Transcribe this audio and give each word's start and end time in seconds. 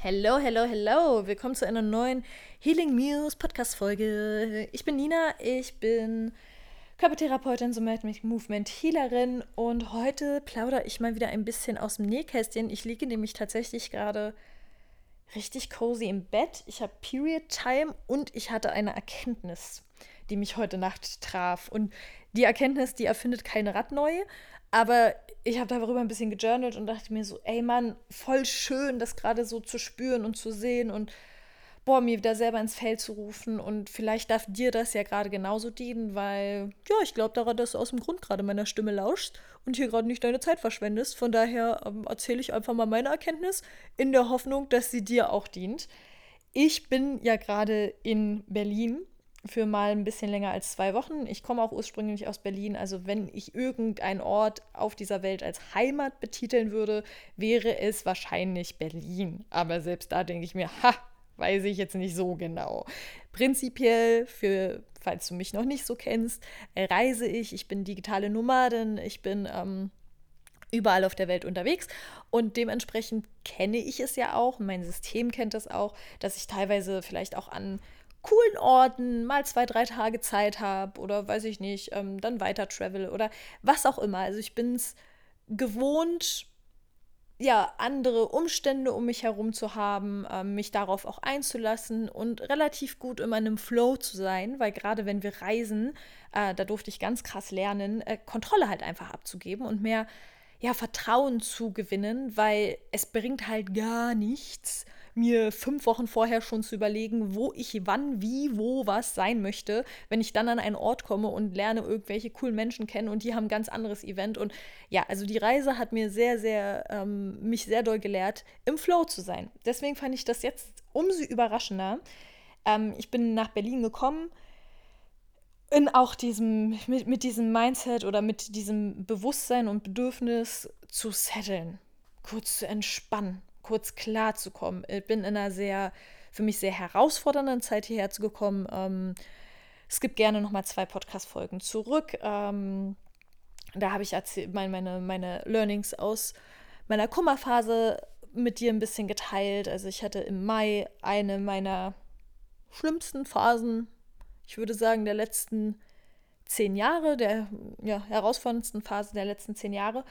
Hello, 0.00 0.38
hello, 0.38 0.62
hello. 0.62 1.26
Willkommen 1.26 1.56
zu 1.56 1.66
einer 1.66 1.82
neuen 1.82 2.24
Healing 2.60 2.94
News 2.94 3.34
Podcast 3.34 3.74
Folge. 3.74 4.68
Ich 4.70 4.84
bin 4.84 4.94
Nina, 4.94 5.34
ich 5.40 5.80
bin 5.80 6.30
Körpertherapeutin, 6.98 7.72
Somatic 7.72 8.22
Movement 8.22 8.68
Healerin 8.68 9.42
und 9.56 9.92
heute 9.92 10.40
plaudere 10.42 10.84
ich 10.84 11.00
mal 11.00 11.16
wieder 11.16 11.26
ein 11.26 11.44
bisschen 11.44 11.76
aus 11.76 11.96
dem 11.96 12.06
Nähkästchen. 12.06 12.70
Ich 12.70 12.84
liege 12.84 13.08
nämlich 13.08 13.32
tatsächlich 13.32 13.90
gerade 13.90 14.34
richtig 15.34 15.68
cozy 15.68 16.04
im 16.04 16.26
Bett. 16.26 16.62
Ich 16.66 16.80
habe 16.80 16.92
Period 17.00 17.48
Time 17.48 17.92
und 18.06 18.32
ich 18.36 18.52
hatte 18.52 18.70
eine 18.70 18.94
Erkenntnis, 18.94 19.82
die 20.30 20.36
mich 20.36 20.56
heute 20.56 20.78
Nacht 20.78 21.22
traf. 21.22 21.66
Und 21.66 21.92
die 22.34 22.44
Erkenntnis, 22.44 22.94
die 22.94 23.06
erfindet 23.06 23.44
keine 23.44 23.74
Rad 23.74 23.90
neu, 23.90 24.12
aber 24.70 25.14
ich 25.44 25.58
habe 25.58 25.68
darüber 25.68 26.00
ein 26.00 26.08
bisschen 26.08 26.30
gejournalt 26.30 26.76
und 26.76 26.86
dachte 26.86 27.12
mir 27.12 27.24
so, 27.24 27.40
ey 27.44 27.62
Mann, 27.62 27.96
voll 28.10 28.44
schön, 28.44 28.98
das 28.98 29.16
gerade 29.16 29.44
so 29.44 29.60
zu 29.60 29.78
spüren 29.78 30.24
und 30.24 30.36
zu 30.36 30.52
sehen 30.52 30.90
und 30.90 31.12
boah, 31.88 32.02
mir 32.02 32.18
wieder 32.18 32.34
selber 32.34 32.60
ins 32.60 32.74
Feld 32.74 33.00
zu 33.00 33.12
rufen. 33.14 33.58
Und 33.58 33.88
vielleicht 33.88 34.30
darf 34.30 34.44
dir 34.46 34.70
das 34.70 34.92
ja 34.92 35.04
gerade 35.04 35.30
genauso 35.30 35.70
dienen, 35.70 36.14
weil, 36.14 36.68
ja, 36.86 36.96
ich 37.02 37.14
glaube 37.14 37.32
daran, 37.32 37.56
dass 37.56 37.72
du 37.72 37.78
aus 37.78 37.88
dem 37.88 38.00
Grund 38.00 38.20
gerade 38.20 38.42
meiner 38.42 38.66
Stimme 38.66 38.92
lauschst 38.92 39.40
und 39.64 39.76
hier 39.76 39.88
gerade 39.88 40.06
nicht 40.06 40.22
deine 40.22 40.38
Zeit 40.38 40.60
verschwendest. 40.60 41.16
Von 41.16 41.32
daher 41.32 41.80
ähm, 41.86 42.04
erzähle 42.06 42.40
ich 42.40 42.52
einfach 42.52 42.74
mal 42.74 42.84
meine 42.84 43.08
Erkenntnis 43.08 43.62
in 43.96 44.12
der 44.12 44.28
Hoffnung, 44.28 44.68
dass 44.68 44.90
sie 44.90 45.02
dir 45.02 45.32
auch 45.32 45.48
dient. 45.48 45.88
Ich 46.52 46.90
bin 46.90 47.20
ja 47.22 47.36
gerade 47.36 47.94
in 48.02 48.44
Berlin 48.48 48.98
für 49.46 49.66
mal 49.66 49.92
ein 49.92 50.04
bisschen 50.04 50.30
länger 50.30 50.50
als 50.50 50.72
zwei 50.72 50.94
Wochen. 50.94 51.26
Ich 51.26 51.42
komme 51.42 51.62
auch 51.62 51.72
ursprünglich 51.72 52.26
aus 52.26 52.38
Berlin. 52.38 52.76
Also 52.76 53.06
wenn 53.06 53.28
ich 53.32 53.54
irgendeinen 53.54 54.20
Ort 54.20 54.62
auf 54.72 54.94
dieser 54.94 55.22
Welt 55.22 55.42
als 55.42 55.74
Heimat 55.74 56.20
betiteln 56.20 56.72
würde, 56.72 57.04
wäre 57.36 57.78
es 57.78 58.04
wahrscheinlich 58.04 58.78
Berlin. 58.78 59.44
Aber 59.50 59.80
selbst 59.80 60.12
da 60.12 60.24
denke 60.24 60.44
ich 60.44 60.54
mir, 60.54 60.70
ha, 60.82 60.94
weiß 61.36 61.64
ich 61.64 61.76
jetzt 61.76 61.94
nicht 61.94 62.16
so 62.16 62.34
genau. 62.34 62.84
Prinzipiell, 63.32 64.26
für, 64.26 64.82
falls 65.00 65.28
du 65.28 65.34
mich 65.34 65.52
noch 65.52 65.64
nicht 65.64 65.86
so 65.86 65.94
kennst, 65.94 66.42
reise 66.76 67.26
ich. 67.26 67.52
Ich 67.52 67.68
bin 67.68 67.84
digitale 67.84 68.30
Nomadin. 68.30 68.98
Ich 68.98 69.22
bin 69.22 69.48
ähm, 69.52 69.90
überall 70.70 71.04
auf 71.04 71.14
der 71.14 71.28
Welt 71.28 71.44
unterwegs 71.44 71.86
und 72.30 72.56
dementsprechend 72.56 73.26
kenne 73.44 73.78
ich 73.78 74.00
es 74.00 74.16
ja 74.16 74.34
auch. 74.34 74.58
Mein 74.58 74.84
System 74.84 75.30
kennt 75.30 75.54
es 75.54 75.68
auch, 75.68 75.94
dass 76.18 76.36
ich 76.36 76.46
teilweise 76.46 77.02
vielleicht 77.02 77.36
auch 77.36 77.48
an 77.48 77.80
coolen 78.22 78.58
Orten 78.58 79.24
mal 79.24 79.44
zwei, 79.46 79.66
drei 79.66 79.84
Tage 79.84 80.20
Zeit 80.20 80.60
habe 80.60 81.00
oder 81.00 81.26
weiß 81.26 81.44
ich 81.44 81.60
nicht, 81.60 81.90
ähm, 81.92 82.20
dann 82.20 82.40
weiter 82.40 82.68
travel 82.68 83.08
oder 83.08 83.30
was 83.62 83.86
auch 83.86 83.98
immer. 83.98 84.18
Also 84.18 84.38
ich 84.38 84.54
bin 84.54 84.74
es 84.74 84.94
gewohnt, 85.48 86.46
ja, 87.40 87.72
andere 87.78 88.28
Umstände 88.28 88.92
um 88.92 89.06
mich 89.06 89.22
herum 89.22 89.52
zu 89.52 89.76
haben, 89.76 90.26
ähm, 90.28 90.56
mich 90.56 90.72
darauf 90.72 91.04
auch 91.04 91.18
einzulassen 91.18 92.08
und 92.08 92.42
relativ 92.48 92.98
gut 92.98 93.20
in 93.20 93.30
meinem 93.30 93.58
Flow 93.58 93.96
zu 93.96 94.16
sein, 94.16 94.58
weil 94.58 94.72
gerade 94.72 95.06
wenn 95.06 95.22
wir 95.22 95.40
reisen, 95.40 95.96
äh, 96.32 96.54
da 96.54 96.64
durfte 96.64 96.90
ich 96.90 96.98
ganz 96.98 97.22
krass 97.22 97.52
lernen, 97.52 98.00
äh, 98.00 98.18
Kontrolle 98.18 98.68
halt 98.68 98.82
einfach 98.82 99.10
abzugeben 99.10 99.64
und 99.64 99.80
mehr 99.80 100.06
ja, 100.60 100.74
Vertrauen 100.74 101.40
zu 101.40 101.72
gewinnen, 101.72 102.36
weil 102.36 102.78
es 102.90 103.06
bringt 103.06 103.46
halt 103.46 103.72
gar 103.72 104.16
nichts, 104.16 104.84
mir 105.14 105.52
fünf 105.52 105.86
Wochen 105.86 106.06
vorher 106.06 106.40
schon 106.40 106.62
zu 106.62 106.74
überlegen, 106.74 107.34
wo 107.34 107.52
ich 107.54 107.86
wann, 107.86 108.22
wie, 108.22 108.56
wo, 108.56 108.86
was 108.86 109.14
sein 109.14 109.42
möchte, 109.42 109.84
wenn 110.08 110.20
ich 110.20 110.32
dann 110.32 110.48
an 110.48 110.58
einen 110.58 110.76
Ort 110.76 111.04
komme 111.04 111.28
und 111.28 111.54
lerne 111.54 111.80
irgendwelche 111.80 112.30
coolen 112.30 112.54
Menschen 112.54 112.86
kennen 112.86 113.08
und 113.08 113.22
die 113.22 113.34
haben 113.34 113.44
ein 113.44 113.48
ganz 113.48 113.68
anderes 113.68 114.04
Event. 114.04 114.38
Und 114.38 114.52
ja, 114.88 115.04
also 115.08 115.26
die 115.26 115.38
Reise 115.38 115.78
hat 115.78 115.92
mir 115.92 116.10
sehr, 116.10 116.38
sehr, 116.38 116.84
ähm, 116.90 117.40
mich 117.40 117.64
sehr 117.64 117.82
doll 117.82 117.98
gelehrt, 117.98 118.44
im 118.64 118.78
Flow 118.78 119.04
zu 119.04 119.20
sein. 119.20 119.50
Deswegen 119.64 119.96
fand 119.96 120.14
ich 120.14 120.24
das 120.24 120.42
jetzt 120.42 120.82
umso 120.92 121.22
überraschender. 121.22 122.00
Ähm, 122.64 122.94
ich 122.98 123.10
bin 123.10 123.34
nach 123.34 123.48
Berlin 123.48 123.82
gekommen 123.82 124.30
in 125.70 125.88
auch 125.88 126.14
diesem, 126.14 126.78
mit, 126.86 127.06
mit 127.06 127.22
diesem 127.22 127.52
Mindset 127.52 128.04
oder 128.04 128.22
mit 128.22 128.54
diesem 128.54 129.04
Bewusstsein 129.04 129.68
und 129.68 129.82
Bedürfnis 129.82 130.68
zu 130.88 131.10
setteln, 131.10 131.78
kurz 132.22 132.58
zu 132.58 132.66
entspannen 132.66 133.42
kurz 133.68 133.94
klar 133.94 134.34
zu 134.34 134.50
kommen. 134.50 134.82
Ich 134.88 135.04
bin 135.04 135.20
in 135.20 135.36
einer 135.36 135.50
sehr, 135.50 135.92
für 136.32 136.42
mich 136.42 136.58
sehr 136.58 136.72
herausfordernden 136.72 137.60
Zeit 137.60 137.84
hierher 137.84 138.08
zu 138.08 138.22
gekommen. 138.22 138.66
Ähm, 138.72 139.14
es 139.90 140.00
gibt 140.00 140.16
gerne 140.16 140.40
nochmal 140.40 140.64
zwei 140.64 140.86
Podcast-Folgen 140.86 141.60
zurück. 141.60 142.16
Ähm, 142.22 142.96
da 143.74 143.92
habe 143.92 144.02
ich 144.02 144.12
meine, 144.52 144.70
meine, 144.70 145.00
meine 145.00 145.42
Learnings 145.44 145.92
aus 145.92 146.32
meiner 146.88 147.08
Kummerphase 147.08 147.98
mit 148.32 148.58
dir 148.58 148.72
ein 148.72 148.78
bisschen 148.78 149.06
geteilt. 149.06 149.68
Also 149.68 149.86
ich 149.86 150.02
hatte 150.02 150.20
im 150.20 150.46
Mai 150.46 150.88
eine 151.02 151.38
meiner 151.38 151.92
schlimmsten 152.70 153.26
Phasen, 153.26 153.86
ich 154.46 154.56
würde 154.56 154.72
sagen, 154.72 155.04
der 155.04 155.14
letzten 155.14 155.78
zehn 156.46 156.74
Jahre, 156.74 157.18
der 157.18 157.48
ja, 157.82 158.02
herausforderndsten 158.08 158.80
Phase 158.80 159.12
der 159.12 159.26
letzten 159.26 159.54
zehn 159.54 159.74
Jahre. 159.74 160.06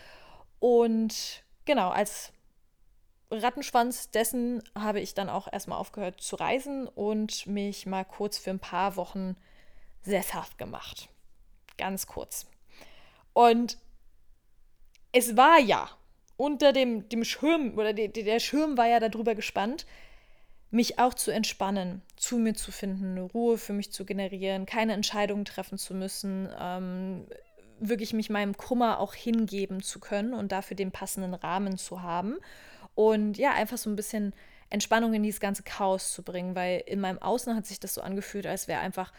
Und 0.60 1.44
genau, 1.66 1.90
als 1.90 2.34
Rattenschwanz 3.30 4.10
dessen 4.12 4.64
habe 4.74 5.02
ich 5.02 5.14
dann 5.14 5.30
auch 5.30 5.52
erstmal 5.52 5.80
aufgehört 5.80 6.22
zu 6.22 6.36
reisen 6.38 6.88
und 6.88 7.46
mich 7.48 7.86
mal 7.86 8.06
kurz 8.06 8.38
für 8.38 8.52
ein 8.52 8.60
paar 8.60 8.96
Wochen 8.96 9.36
sesshaft 10.02 10.58
gemacht. 10.58 11.10
Ganz 11.78 12.08
kurz. 12.08 12.46
Und 13.34 13.78
es 15.12 15.36
war 15.36 15.60
ja 15.60 15.90
unter 16.38 16.72
dem, 16.72 17.10
dem 17.10 17.24
Schirm, 17.24 17.78
oder 17.78 17.94
die, 17.94 18.12
der 18.12 18.40
Schirm 18.40 18.78
war 18.78 18.88
ja 18.88 19.00
darüber 19.00 19.36
gespannt, 19.36 19.86
mich 20.70 21.00
auch 21.00 21.14
zu 21.14 21.32
entspannen, 21.32 22.02
zu 22.16 22.38
mir 22.38 22.54
zu 22.54 22.72
finden, 22.72 23.18
Ruhe 23.18 23.58
für 23.58 23.74
mich 23.74 23.92
zu 23.92 24.06
generieren, 24.06 24.66
keine 24.66 24.94
Entscheidungen 24.94 25.46
treffen 25.46 25.78
zu 25.78 25.94
müssen, 25.94 26.50
ähm, 26.60 27.26
wirklich 27.80 28.14
mich 28.14 28.30
meinem 28.30 28.58
Kummer 28.58 29.00
auch 29.00 29.14
hingeben 29.14 29.82
zu 29.82 30.00
können 30.00 30.34
und 30.34 30.52
dafür 30.52 30.76
den 30.76 30.92
passenden 30.92 31.34
Rahmen 31.34 31.78
zu 31.78 32.02
haben 32.02 32.38
und 32.98 33.38
ja, 33.38 33.52
einfach 33.52 33.78
so 33.78 33.92
ein 33.92 33.96
bisschen 33.96 34.34
Entspannung 34.72 35.14
in 35.14 35.22
dieses 35.22 35.40
ganze 35.40 35.62
Chaos 35.62 36.14
zu 36.14 36.24
bringen, 36.24 36.56
weil 36.56 36.82
in 36.88 37.00
meinem 37.00 37.22
Außen 37.22 37.56
hat 37.56 37.68
sich 37.68 37.80
das 37.80 37.94
so 37.94 38.02
angefühlt, 38.02 38.48
als 38.48 38.68
wäre 38.68 38.80
einfach 38.80 39.14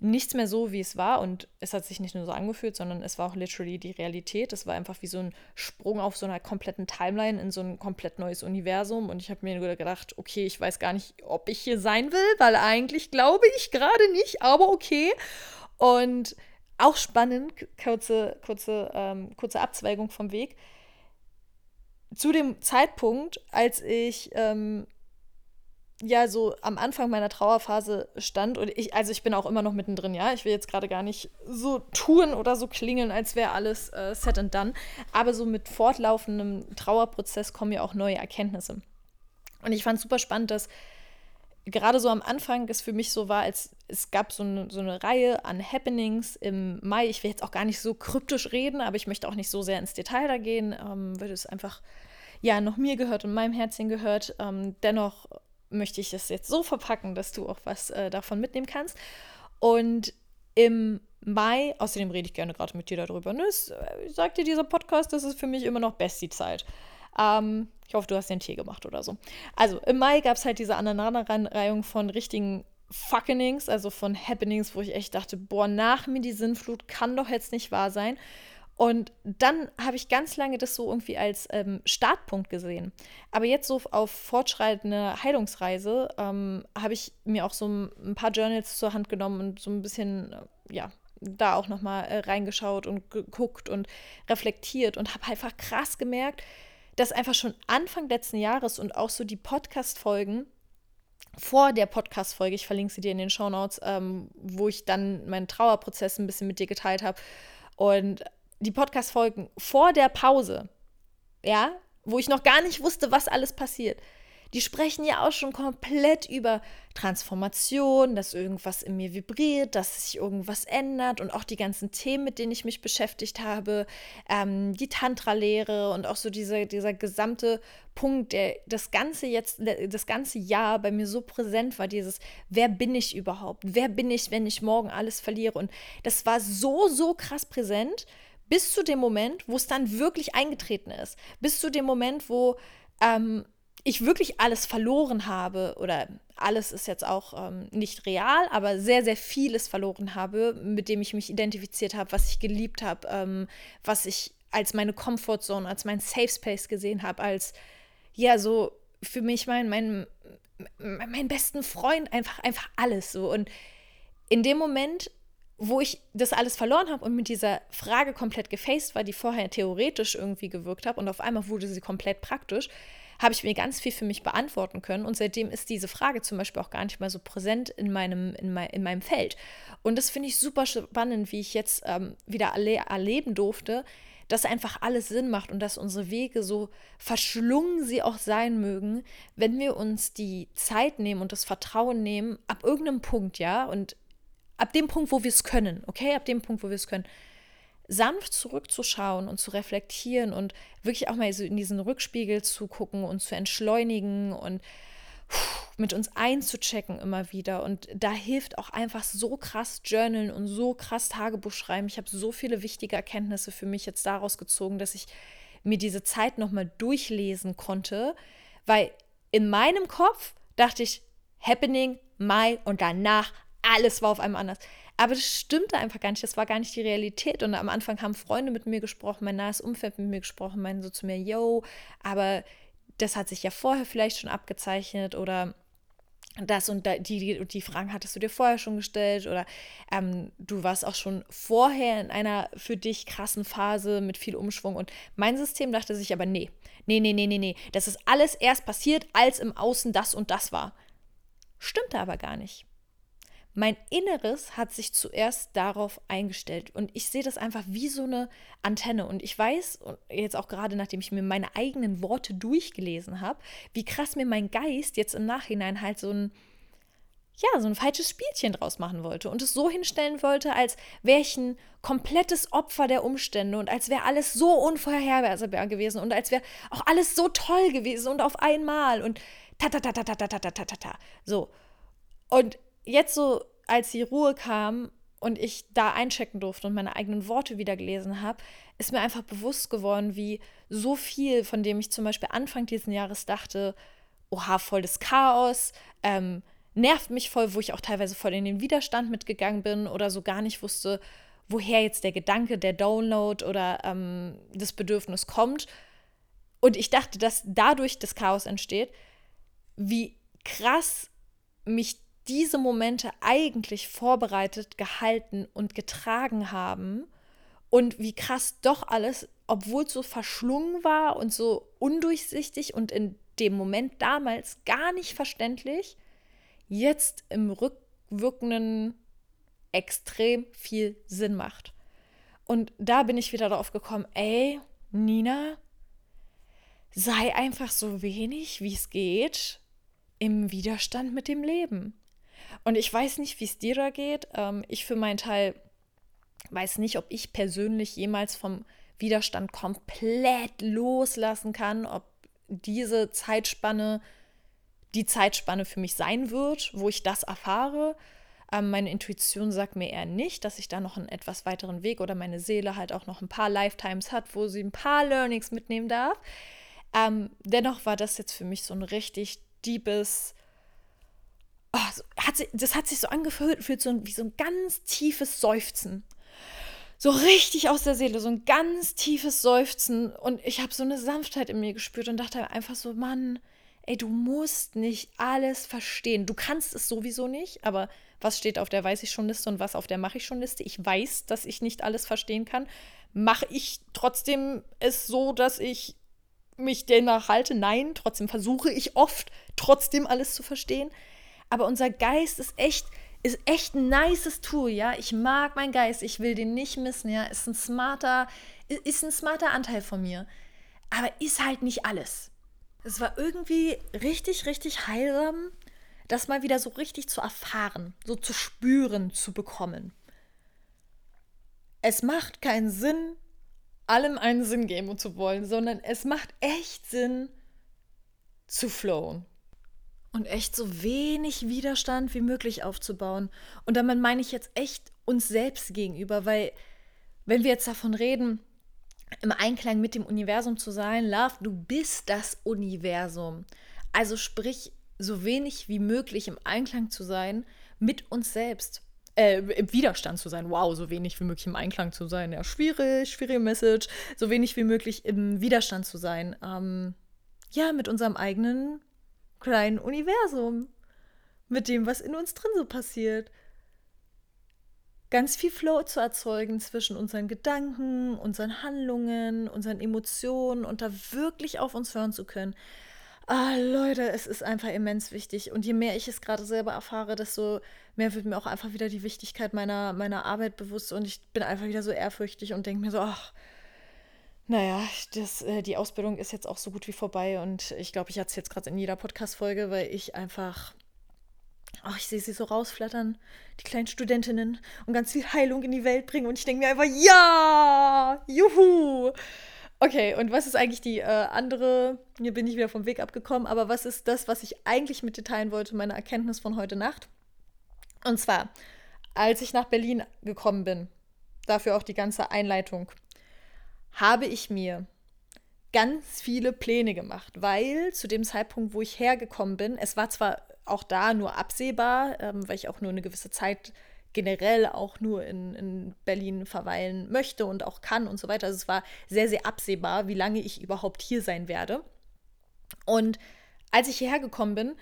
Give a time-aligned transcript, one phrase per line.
[0.00, 1.20] nichts mehr so, wie es war.
[1.20, 4.54] Und es hat sich nicht nur so angefühlt, sondern es war auch literally die Realität.
[4.54, 7.78] Es war einfach wie so ein Sprung auf so einer kompletten Timeline in so ein
[7.78, 9.10] komplett neues Universum.
[9.10, 12.34] Und ich habe mir gedacht, okay, ich weiß gar nicht, ob ich hier sein will,
[12.38, 15.12] weil eigentlich glaube ich gerade nicht, aber okay.
[15.76, 16.36] Und
[16.78, 20.56] auch spannend, kurze, kurze, ähm, kurze Abzweigung vom Weg
[22.14, 24.86] zu dem Zeitpunkt, als ich ähm,
[26.02, 29.72] ja so am Anfang meiner Trauerphase stand und ich, also ich bin auch immer noch
[29.72, 30.32] mittendrin, ja.
[30.32, 34.14] Ich will jetzt gerade gar nicht so tun oder so klingeln, als wäre alles äh,
[34.14, 34.74] set and done.
[35.12, 38.80] Aber so mit fortlaufendem Trauerprozess kommen ja auch neue Erkenntnisse.
[39.62, 40.68] Und ich fand super spannend, dass
[41.66, 44.80] gerade so am Anfang es für mich so war, als es gab so eine, so
[44.80, 47.06] eine Reihe an Happenings im Mai.
[47.06, 49.62] Ich will jetzt auch gar nicht so kryptisch reden, aber ich möchte auch nicht so
[49.62, 51.80] sehr ins Detail da gehen, ähm, weil es einfach
[52.42, 54.34] ja noch mir gehört und meinem Herzchen gehört.
[54.38, 55.26] Ähm, dennoch
[55.70, 58.98] möchte ich es jetzt so verpacken, dass du auch was äh, davon mitnehmen kannst.
[59.58, 60.12] Und
[60.54, 63.44] im Mai, außerdem rede ich gerne gerade mit dir darüber, ne?
[63.44, 66.66] Äh, sagt dir dieser Podcast, das ist für mich immer noch Bestie-Zeit.
[67.18, 69.16] Ähm, ich hoffe, du hast den Tee gemacht oder so.
[69.56, 74.80] Also, im Mai gab es halt diese Aneinanderreihung von richtigen Fuckenings, also von Happenings, wo
[74.80, 78.16] ich echt dachte, boah, nach mir die Sinnflut kann doch jetzt nicht wahr sein.
[78.76, 82.92] Und dann habe ich ganz lange das so irgendwie als ähm, Startpunkt gesehen.
[83.30, 88.76] Aber jetzt so auf fortschreitende Heilungsreise ähm, habe ich mir auch so ein paar Journals
[88.76, 90.90] zur Hand genommen und so ein bisschen, äh, ja,
[91.20, 93.86] da auch nochmal äh, reingeschaut und geguckt und
[94.28, 96.42] reflektiert und habe einfach krass gemerkt,
[96.96, 100.46] dass einfach schon Anfang letzten Jahres und auch so die Podcast-Folgen
[101.38, 105.28] vor der Podcast-Folge, ich verlinke sie dir in den Show Notes, ähm, wo ich dann
[105.28, 107.20] meinen Trauerprozess ein bisschen mit dir geteilt habe.
[107.76, 108.22] Und
[108.60, 110.68] die Podcast-Folgen vor der Pause,
[111.44, 111.72] ja,
[112.04, 114.00] wo ich noch gar nicht wusste, was alles passiert,
[114.54, 116.62] die sprechen ja auch schon komplett über
[116.94, 122.22] Transformation, dass irgendwas in mir vibriert, dass sich irgendwas ändert und auch die ganzen Themen,
[122.22, 123.84] mit denen ich mich beschäftigt habe,
[124.28, 127.60] ähm, die Tantra-Lehre und auch so diese, dieser gesamte
[127.96, 132.68] Punkt, der das ganze jetzt, das ganze Jahr bei mir so präsent war, dieses, wer
[132.68, 133.64] bin ich überhaupt?
[133.66, 135.58] Wer bin ich, wenn ich morgen alles verliere?
[135.58, 135.70] Und
[136.04, 138.06] das war so, so krass präsent
[138.48, 141.18] bis zu dem Moment, wo es dann wirklich eingetreten ist.
[141.40, 142.56] Bis zu dem Moment, wo
[143.00, 143.44] ähm,
[143.84, 149.04] ich wirklich alles verloren habe, oder alles ist jetzt auch ähm, nicht real, aber sehr,
[149.04, 153.46] sehr vieles verloren habe, mit dem ich mich identifiziert habe, was ich geliebt habe, ähm,
[153.84, 157.52] was ich als meine Comfortzone, als mein Safe Space gesehen habe, als
[158.14, 158.72] ja, so
[159.02, 160.06] für mich mein, mein,
[160.78, 163.30] mein besten Freund, einfach, einfach alles so.
[163.30, 163.50] Und
[164.28, 165.10] in dem Moment,
[165.58, 169.50] wo ich das alles verloren habe und mit dieser Frage komplett gefaced war, die vorher
[169.50, 172.68] theoretisch irgendwie gewirkt habe und auf einmal wurde sie komplett praktisch,
[173.18, 175.06] habe ich mir ganz viel für mich beantworten können.
[175.06, 178.34] Und seitdem ist diese Frage zum Beispiel auch gar nicht mehr so präsent in meinem,
[178.34, 179.36] in mein, in meinem Feld.
[179.82, 183.84] Und das finde ich super spannend, wie ich jetzt ähm, wieder erle erleben durfte,
[184.28, 189.04] dass einfach alles Sinn macht und dass unsere Wege so verschlungen sie auch sein mögen,
[189.36, 193.96] wenn wir uns die Zeit nehmen und das Vertrauen nehmen, ab irgendeinem Punkt, ja, und
[194.56, 197.04] ab dem Punkt, wo wir es können, okay, ab dem Punkt, wo wir es können,
[197.88, 203.04] sanft zurückzuschauen und zu reflektieren und wirklich auch mal so in diesen Rückspiegel zu gucken
[203.04, 204.62] und zu entschleunigen und
[205.76, 207.62] mit uns einzuchecken immer wieder.
[207.62, 211.88] Und da hilft auch einfach so krass Journalen und so krass Tagebuch schreiben.
[211.88, 215.06] Ich habe so viele wichtige Erkenntnisse für mich jetzt daraus gezogen, dass ich
[215.62, 218.14] mir diese Zeit nochmal durchlesen konnte,
[218.66, 218.90] weil
[219.30, 221.02] in meinem Kopf dachte ich,
[221.40, 223.32] Happening, Mai und danach
[223.62, 224.58] alles war auf einmal anders.
[224.96, 226.22] Aber das stimmte einfach gar nicht.
[226.22, 227.42] Das war gar nicht die Realität.
[227.42, 230.82] Und am Anfang haben Freunde mit mir gesprochen, mein nahes Umfeld mit mir gesprochen, meinen
[230.82, 231.64] so zu mir, yo,
[232.02, 232.44] aber
[232.98, 235.54] das hat sich ja vorher vielleicht schon abgezeichnet oder
[236.36, 239.46] das und die, die, die Fragen hattest du dir vorher schon gestellt oder
[239.92, 244.74] ähm, du warst auch schon vorher in einer für dich krassen Phase mit viel Umschwung
[244.74, 246.50] und mein System dachte sich aber nee,
[246.86, 250.30] nee, nee, nee, nee, nee, das ist alles erst passiert, als im Außen das und
[250.32, 250.74] das war.
[251.60, 252.66] Stimmte aber gar nicht.
[253.56, 258.28] Mein Inneres hat sich zuerst darauf eingestellt und ich sehe das einfach wie so eine
[258.62, 259.78] Antenne und ich weiß,
[260.10, 263.38] jetzt auch gerade nachdem ich mir meine eigenen Worte durchgelesen habe,
[263.72, 266.32] wie krass mir mein Geist jetzt im Nachhinein halt so ein,
[267.36, 271.20] ja, so ein falsches Spielchen draus machen wollte und es so hinstellen wollte, als wäre
[271.20, 276.32] ich ein komplettes Opfer der Umstände und als wäre alles so unvorhersehbar gewesen und als
[276.32, 279.20] wäre auch alles so toll gewesen und auf einmal und
[279.58, 280.98] ta ta ta ta ta ta ta ta ta ta.
[281.24, 281.50] So.
[282.30, 284.90] Und jetzt so, als die Ruhe kam
[285.20, 288.38] und ich da einchecken durfte und meine eigenen Worte wieder gelesen habe,
[288.78, 292.92] ist mir einfach bewusst geworden, wie so viel, von dem ich zum Beispiel Anfang dieses
[292.92, 293.74] Jahres dachte,
[294.30, 296.42] oha, voll das Chaos, ähm,
[296.74, 300.22] nervt mich voll, wo ich auch teilweise voll in den Widerstand mitgegangen bin oder so
[300.22, 301.00] gar nicht wusste,
[301.48, 305.66] woher jetzt der Gedanke, der Download oder ähm, das Bedürfnis kommt.
[306.60, 308.90] Und ich dachte, dass dadurch das Chaos entsteht,
[309.76, 311.10] wie krass
[311.64, 317.06] mich diese Momente eigentlich vorbereitet, gehalten und getragen haben
[317.70, 323.18] und wie krass doch alles, obwohl es so verschlungen war und so undurchsichtig und in
[323.38, 325.96] dem Moment damals gar nicht verständlich,
[326.68, 328.94] jetzt im rückwirkenden
[329.72, 331.72] extrem viel Sinn macht.
[332.46, 334.60] Und da bin ich wieder darauf gekommen, ey,
[334.92, 335.56] Nina,
[336.92, 339.60] sei einfach so wenig, wie es geht,
[340.18, 341.98] im Widerstand mit dem Leben.
[342.62, 344.28] Und ich weiß nicht, wie es dir da geht.
[344.34, 345.54] Ähm, ich für meinen Teil
[346.50, 348.64] weiß nicht, ob ich persönlich jemals vom
[348.98, 352.04] Widerstand komplett loslassen kann, ob
[352.48, 354.00] diese Zeitspanne
[354.94, 357.96] die Zeitspanne für mich sein wird, wo ich das erfahre.
[358.52, 362.00] Ähm, meine Intuition sagt mir eher nicht, dass ich da noch einen etwas weiteren Weg
[362.00, 365.50] oder meine Seele halt auch noch ein paar Lifetimes hat, wo sie ein paar Learnings
[365.50, 366.16] mitnehmen darf.
[366.94, 370.34] Ähm, dennoch war das jetzt für mich so ein richtig deepes
[371.74, 376.04] oh, hat sie, das hat sich so angefühlt so wie so ein ganz tiefes Seufzen.
[376.96, 380.14] So richtig aus der Seele, so ein ganz tiefes Seufzen.
[380.14, 383.40] Und ich habe so eine Sanftheit in mir gespürt und dachte einfach so, Mann,
[383.82, 386.24] ey, du musst nicht alles verstehen.
[386.24, 387.88] Du kannst es sowieso nicht, aber
[388.20, 390.40] was steht auf der Weiß ich schon Liste und was auf der Mache ich schon
[390.40, 390.62] Liste?
[390.62, 392.66] Ich weiß, dass ich nicht alles verstehen kann.
[393.12, 395.96] Mache ich trotzdem es so, dass ich
[396.56, 397.54] mich danach halte.
[397.54, 400.90] Nein, trotzdem versuche ich oft, trotzdem alles zu verstehen.
[401.54, 402.84] Aber unser Geist ist echt,
[403.22, 404.98] ist echt ein nices Tool, ja.
[404.98, 407.26] Ich mag meinen Geist, ich will den nicht missen, ja.
[407.26, 408.26] Ist ein smarter,
[408.66, 410.26] ist ein smarter Anteil von mir.
[410.90, 412.32] Aber ist halt nicht alles.
[412.82, 415.52] Es war irgendwie richtig, richtig heilsam,
[416.08, 419.92] das mal wieder so richtig zu erfahren, so zu spüren, zu bekommen.
[421.82, 423.14] Es macht keinen Sinn,
[423.86, 427.28] allem einen Sinn geben zu wollen, sondern es macht echt Sinn,
[428.48, 429.24] zu flowen.
[430.14, 433.30] Und echt so wenig Widerstand wie möglich aufzubauen.
[433.66, 436.52] Und damit meine ich jetzt echt uns selbst gegenüber, weil
[437.26, 438.38] wenn wir jetzt davon reden,
[439.22, 443.44] im Einklang mit dem Universum zu sein, Love, du bist das Universum.
[443.92, 447.44] Also sprich, so wenig wie möglich im Einklang zu sein
[447.80, 448.82] mit uns selbst.
[449.16, 450.50] Äh, im Widerstand zu sein.
[450.50, 452.32] Wow, so wenig wie möglich im Einklang zu sein.
[452.32, 453.88] Ja, schwierig, schwierige Message.
[454.16, 456.36] So wenig wie möglich im Widerstand zu sein.
[456.42, 456.94] Ähm,
[457.50, 458.80] ja, mit unserem eigenen
[459.44, 460.68] kleinen Universum.
[461.48, 463.30] Mit dem, was in uns drin so passiert.
[465.10, 471.60] Ganz viel Flow zu erzeugen zwischen unseren Gedanken, unseren Handlungen, unseren Emotionen und da wirklich
[471.60, 472.54] auf uns hören zu können.
[473.26, 475.52] Ah, Leute, es ist einfach immens wichtig.
[475.52, 477.60] Und je mehr ich es gerade selber erfahre, desto
[477.96, 480.92] mehr wird mir auch einfach wieder die Wichtigkeit meiner, meiner Arbeit bewusst.
[480.92, 483.34] Und ich bin einfach wieder so ehrfürchtig und denke mir so, ach,
[484.46, 484.82] naja,
[485.14, 487.40] das, äh, die Ausbildung ist jetzt auch so gut wie vorbei.
[487.40, 490.74] Und ich glaube, ich hatte es jetzt gerade in jeder Podcast-Folge, weil ich einfach,
[491.82, 493.16] ach, ich sehe sie so rausflattern,
[493.60, 496.26] die kleinen Studentinnen, und ganz viel Heilung in die Welt bringen.
[496.26, 499.12] Und ich denke mir einfach, ja, juhu.
[499.80, 501.98] Okay, und was ist eigentlich die äh, andere?
[502.18, 505.16] Hier bin ich wieder vom Weg abgekommen, aber was ist das, was ich eigentlich mit
[505.16, 507.08] dir teilen wollte, meine Erkenntnis von heute Nacht?
[508.04, 508.50] Und zwar,
[509.14, 510.88] als ich nach Berlin gekommen bin,
[511.46, 512.90] dafür auch die ganze Einleitung,
[513.94, 514.86] habe ich mir
[515.72, 520.42] ganz viele Pläne gemacht, weil zu dem Zeitpunkt, wo ich hergekommen bin, es war zwar
[520.64, 523.72] auch da nur absehbar, ähm, weil ich auch nur eine gewisse Zeit
[524.12, 528.46] generell auch nur in, in Berlin verweilen möchte und auch kann und so weiter.
[528.46, 531.82] Also es war sehr, sehr absehbar, wie lange ich überhaupt hier sein werde.
[532.86, 533.18] Und
[533.72, 534.76] als ich hierher gekommen bin,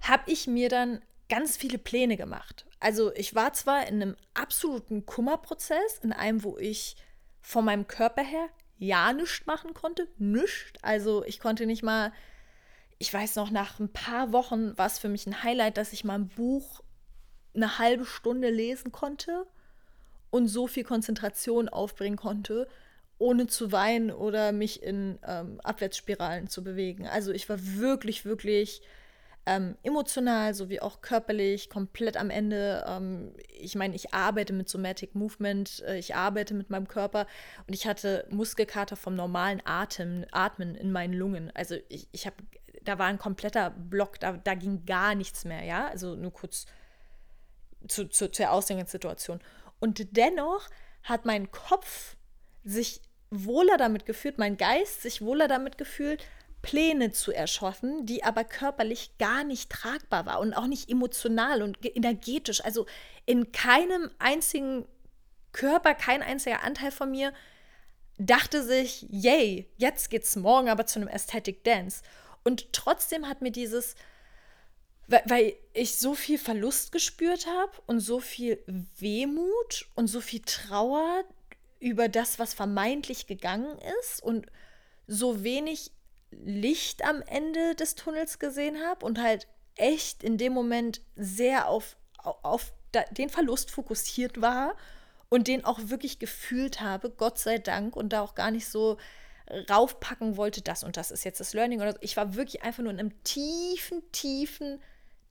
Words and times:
habe 0.00 0.30
ich 0.30 0.46
mir 0.46 0.70
dann 0.70 1.02
ganz 1.28 1.56
viele 1.56 1.78
Pläne 1.78 2.16
gemacht. 2.16 2.64
Also 2.80 3.12
ich 3.14 3.34
war 3.34 3.52
zwar 3.52 3.86
in 3.86 4.02
einem 4.02 4.16
absoluten 4.32 5.04
Kummerprozess, 5.04 5.98
in 6.02 6.12
einem, 6.12 6.42
wo 6.42 6.56
ich 6.58 6.96
von 7.42 7.64
meinem 7.64 7.86
Körper 7.86 8.22
her 8.22 8.48
ja 8.78 9.12
nichts 9.12 9.46
machen 9.46 9.74
konnte, 9.74 10.08
nichts. 10.18 10.72
Also 10.82 11.24
ich 11.24 11.38
konnte 11.38 11.66
nicht 11.66 11.82
mal, 11.82 12.12
ich 12.98 13.12
weiß 13.12 13.36
noch, 13.36 13.50
nach 13.50 13.78
ein 13.78 13.92
paar 13.92 14.32
Wochen 14.32 14.76
war 14.76 14.86
es 14.86 14.98
für 14.98 15.08
mich 15.08 15.26
ein 15.26 15.42
Highlight, 15.42 15.76
dass 15.76 15.92
ich 15.92 16.04
mal 16.04 16.14
ein 16.14 16.28
Buch 16.28 16.82
eine 17.54 17.78
halbe 17.78 18.04
Stunde 18.04 18.50
lesen 18.50 18.92
konnte 18.92 19.46
und 20.30 20.48
so 20.48 20.66
viel 20.66 20.84
Konzentration 20.84 21.68
aufbringen 21.68 22.16
konnte, 22.16 22.68
ohne 23.18 23.46
zu 23.46 23.70
weinen 23.72 24.10
oder 24.10 24.52
mich 24.52 24.82
in 24.82 25.18
ähm, 25.26 25.60
Abwärtsspiralen 25.62 26.48
zu 26.48 26.64
bewegen. 26.64 27.06
Also 27.06 27.32
ich 27.32 27.48
war 27.48 27.58
wirklich, 27.60 28.24
wirklich 28.24 28.80
ähm, 29.46 29.76
emotional 29.82 30.54
sowie 30.54 30.80
auch 30.80 31.00
körperlich 31.00 31.70
komplett 31.70 32.16
am 32.16 32.30
Ende. 32.30 32.84
Ähm, 32.86 33.32
ich 33.48 33.74
meine, 33.74 33.94
ich 33.94 34.12
arbeite 34.12 34.52
mit 34.52 34.68
Somatic 34.68 35.14
Movement, 35.14 35.82
äh, 35.86 35.98
ich 35.98 36.14
arbeite 36.14 36.54
mit 36.54 36.70
meinem 36.70 36.88
Körper 36.88 37.26
und 37.66 37.74
ich 37.74 37.86
hatte 37.86 38.26
Muskelkater 38.30 38.96
vom 38.96 39.14
normalen 39.14 39.62
Atem, 39.64 40.24
Atmen 40.30 40.74
in 40.74 40.92
meinen 40.92 41.14
Lungen. 41.14 41.50
Also 41.54 41.76
ich, 41.88 42.08
ich 42.12 42.26
habe, 42.26 42.36
da 42.82 42.98
war 42.98 43.06
ein 43.06 43.18
kompletter 43.18 43.70
Block, 43.70 44.20
da, 44.20 44.32
da 44.32 44.54
ging 44.54 44.84
gar 44.84 45.14
nichts 45.14 45.44
mehr, 45.44 45.64
ja. 45.64 45.88
Also 45.88 46.14
nur 46.14 46.32
kurz 46.32 46.66
zu, 47.88 48.08
zu, 48.08 48.30
zur 48.30 48.50
Ausgangssituation. 48.50 49.40
Und 49.78 50.16
dennoch 50.16 50.68
hat 51.02 51.24
mein 51.24 51.50
Kopf 51.50 52.16
sich 52.62 53.00
wohler 53.30 53.78
damit 53.78 54.06
gefühlt, 54.06 54.38
mein 54.38 54.56
Geist 54.56 55.02
sich 55.02 55.22
wohler 55.22 55.48
damit 55.48 55.78
gefühlt, 55.78 56.24
Pläne 56.62 57.12
zu 57.12 57.32
erschaffen, 57.32 58.06
die 58.06 58.22
aber 58.22 58.44
körperlich 58.44 59.16
gar 59.18 59.44
nicht 59.44 59.70
tragbar 59.70 60.26
war 60.26 60.40
und 60.40 60.54
auch 60.54 60.66
nicht 60.66 60.90
emotional 60.90 61.62
und 61.62 61.78
energetisch. 61.84 62.64
Also 62.64 62.86
in 63.26 63.52
keinem 63.52 64.10
einzigen 64.18 64.86
Körper, 65.52 65.94
kein 65.94 66.22
einziger 66.22 66.62
Anteil 66.62 66.90
von 66.90 67.10
mir 67.10 67.32
dachte 68.18 68.62
sich, 68.62 69.06
yay, 69.08 69.66
jetzt 69.78 70.10
geht's 70.10 70.36
morgen 70.36 70.68
aber 70.68 70.86
zu 70.86 71.00
einem 71.00 71.08
Aesthetic 71.08 71.64
Dance. 71.64 72.02
Und 72.44 72.72
trotzdem 72.72 73.28
hat 73.28 73.40
mir 73.40 73.52
dieses 73.52 73.94
weil, 75.10 75.22
weil 75.26 75.56
ich 75.74 75.96
so 75.98 76.14
viel 76.14 76.38
Verlust 76.38 76.92
gespürt 76.92 77.46
habe 77.46 77.72
und 77.86 77.98
so 78.00 78.20
viel 78.20 78.62
Wehmut 78.98 79.88
und 79.96 80.06
so 80.06 80.20
viel 80.20 80.40
Trauer 80.46 81.24
über 81.80 82.08
das, 82.08 82.38
was 82.38 82.54
vermeintlich 82.54 83.26
gegangen 83.26 83.76
ist 84.00 84.22
und 84.22 84.46
so 85.08 85.42
wenig 85.42 85.90
Licht 86.30 87.04
am 87.04 87.22
Ende 87.22 87.74
des 87.74 87.94
Tunnels 87.94 88.38
gesehen 88.38 88.78
habe 88.84 89.04
und 89.04 89.20
halt 89.20 89.46
echt 89.76 90.22
in 90.22 90.38
dem 90.38 90.52
Moment 90.52 91.00
sehr 91.16 91.68
auf, 91.68 91.96
auf 92.18 92.72
den 93.12 93.28
Verlust 93.28 93.70
fokussiert 93.70 94.40
war 94.40 94.76
und 95.28 95.48
den 95.48 95.64
auch 95.64 95.78
wirklich 95.84 96.18
gefühlt 96.18 96.80
habe, 96.80 97.10
Gott 97.10 97.38
sei 97.38 97.58
Dank, 97.58 97.96
und 97.96 98.12
da 98.12 98.20
auch 98.20 98.34
gar 98.34 98.50
nicht 98.50 98.68
so 98.68 98.98
raufpacken 99.68 100.36
wollte, 100.36 100.62
das 100.62 100.84
und 100.84 100.96
das 100.96 101.10
ist 101.10 101.24
jetzt 101.24 101.40
das 101.40 101.54
Learning 101.54 101.80
oder. 101.80 101.96
Ich 102.00 102.16
war 102.16 102.34
wirklich 102.34 102.62
einfach 102.62 102.82
nur 102.82 102.92
in 102.92 103.00
einem 103.00 103.24
tiefen, 103.24 104.02
tiefen 104.12 104.80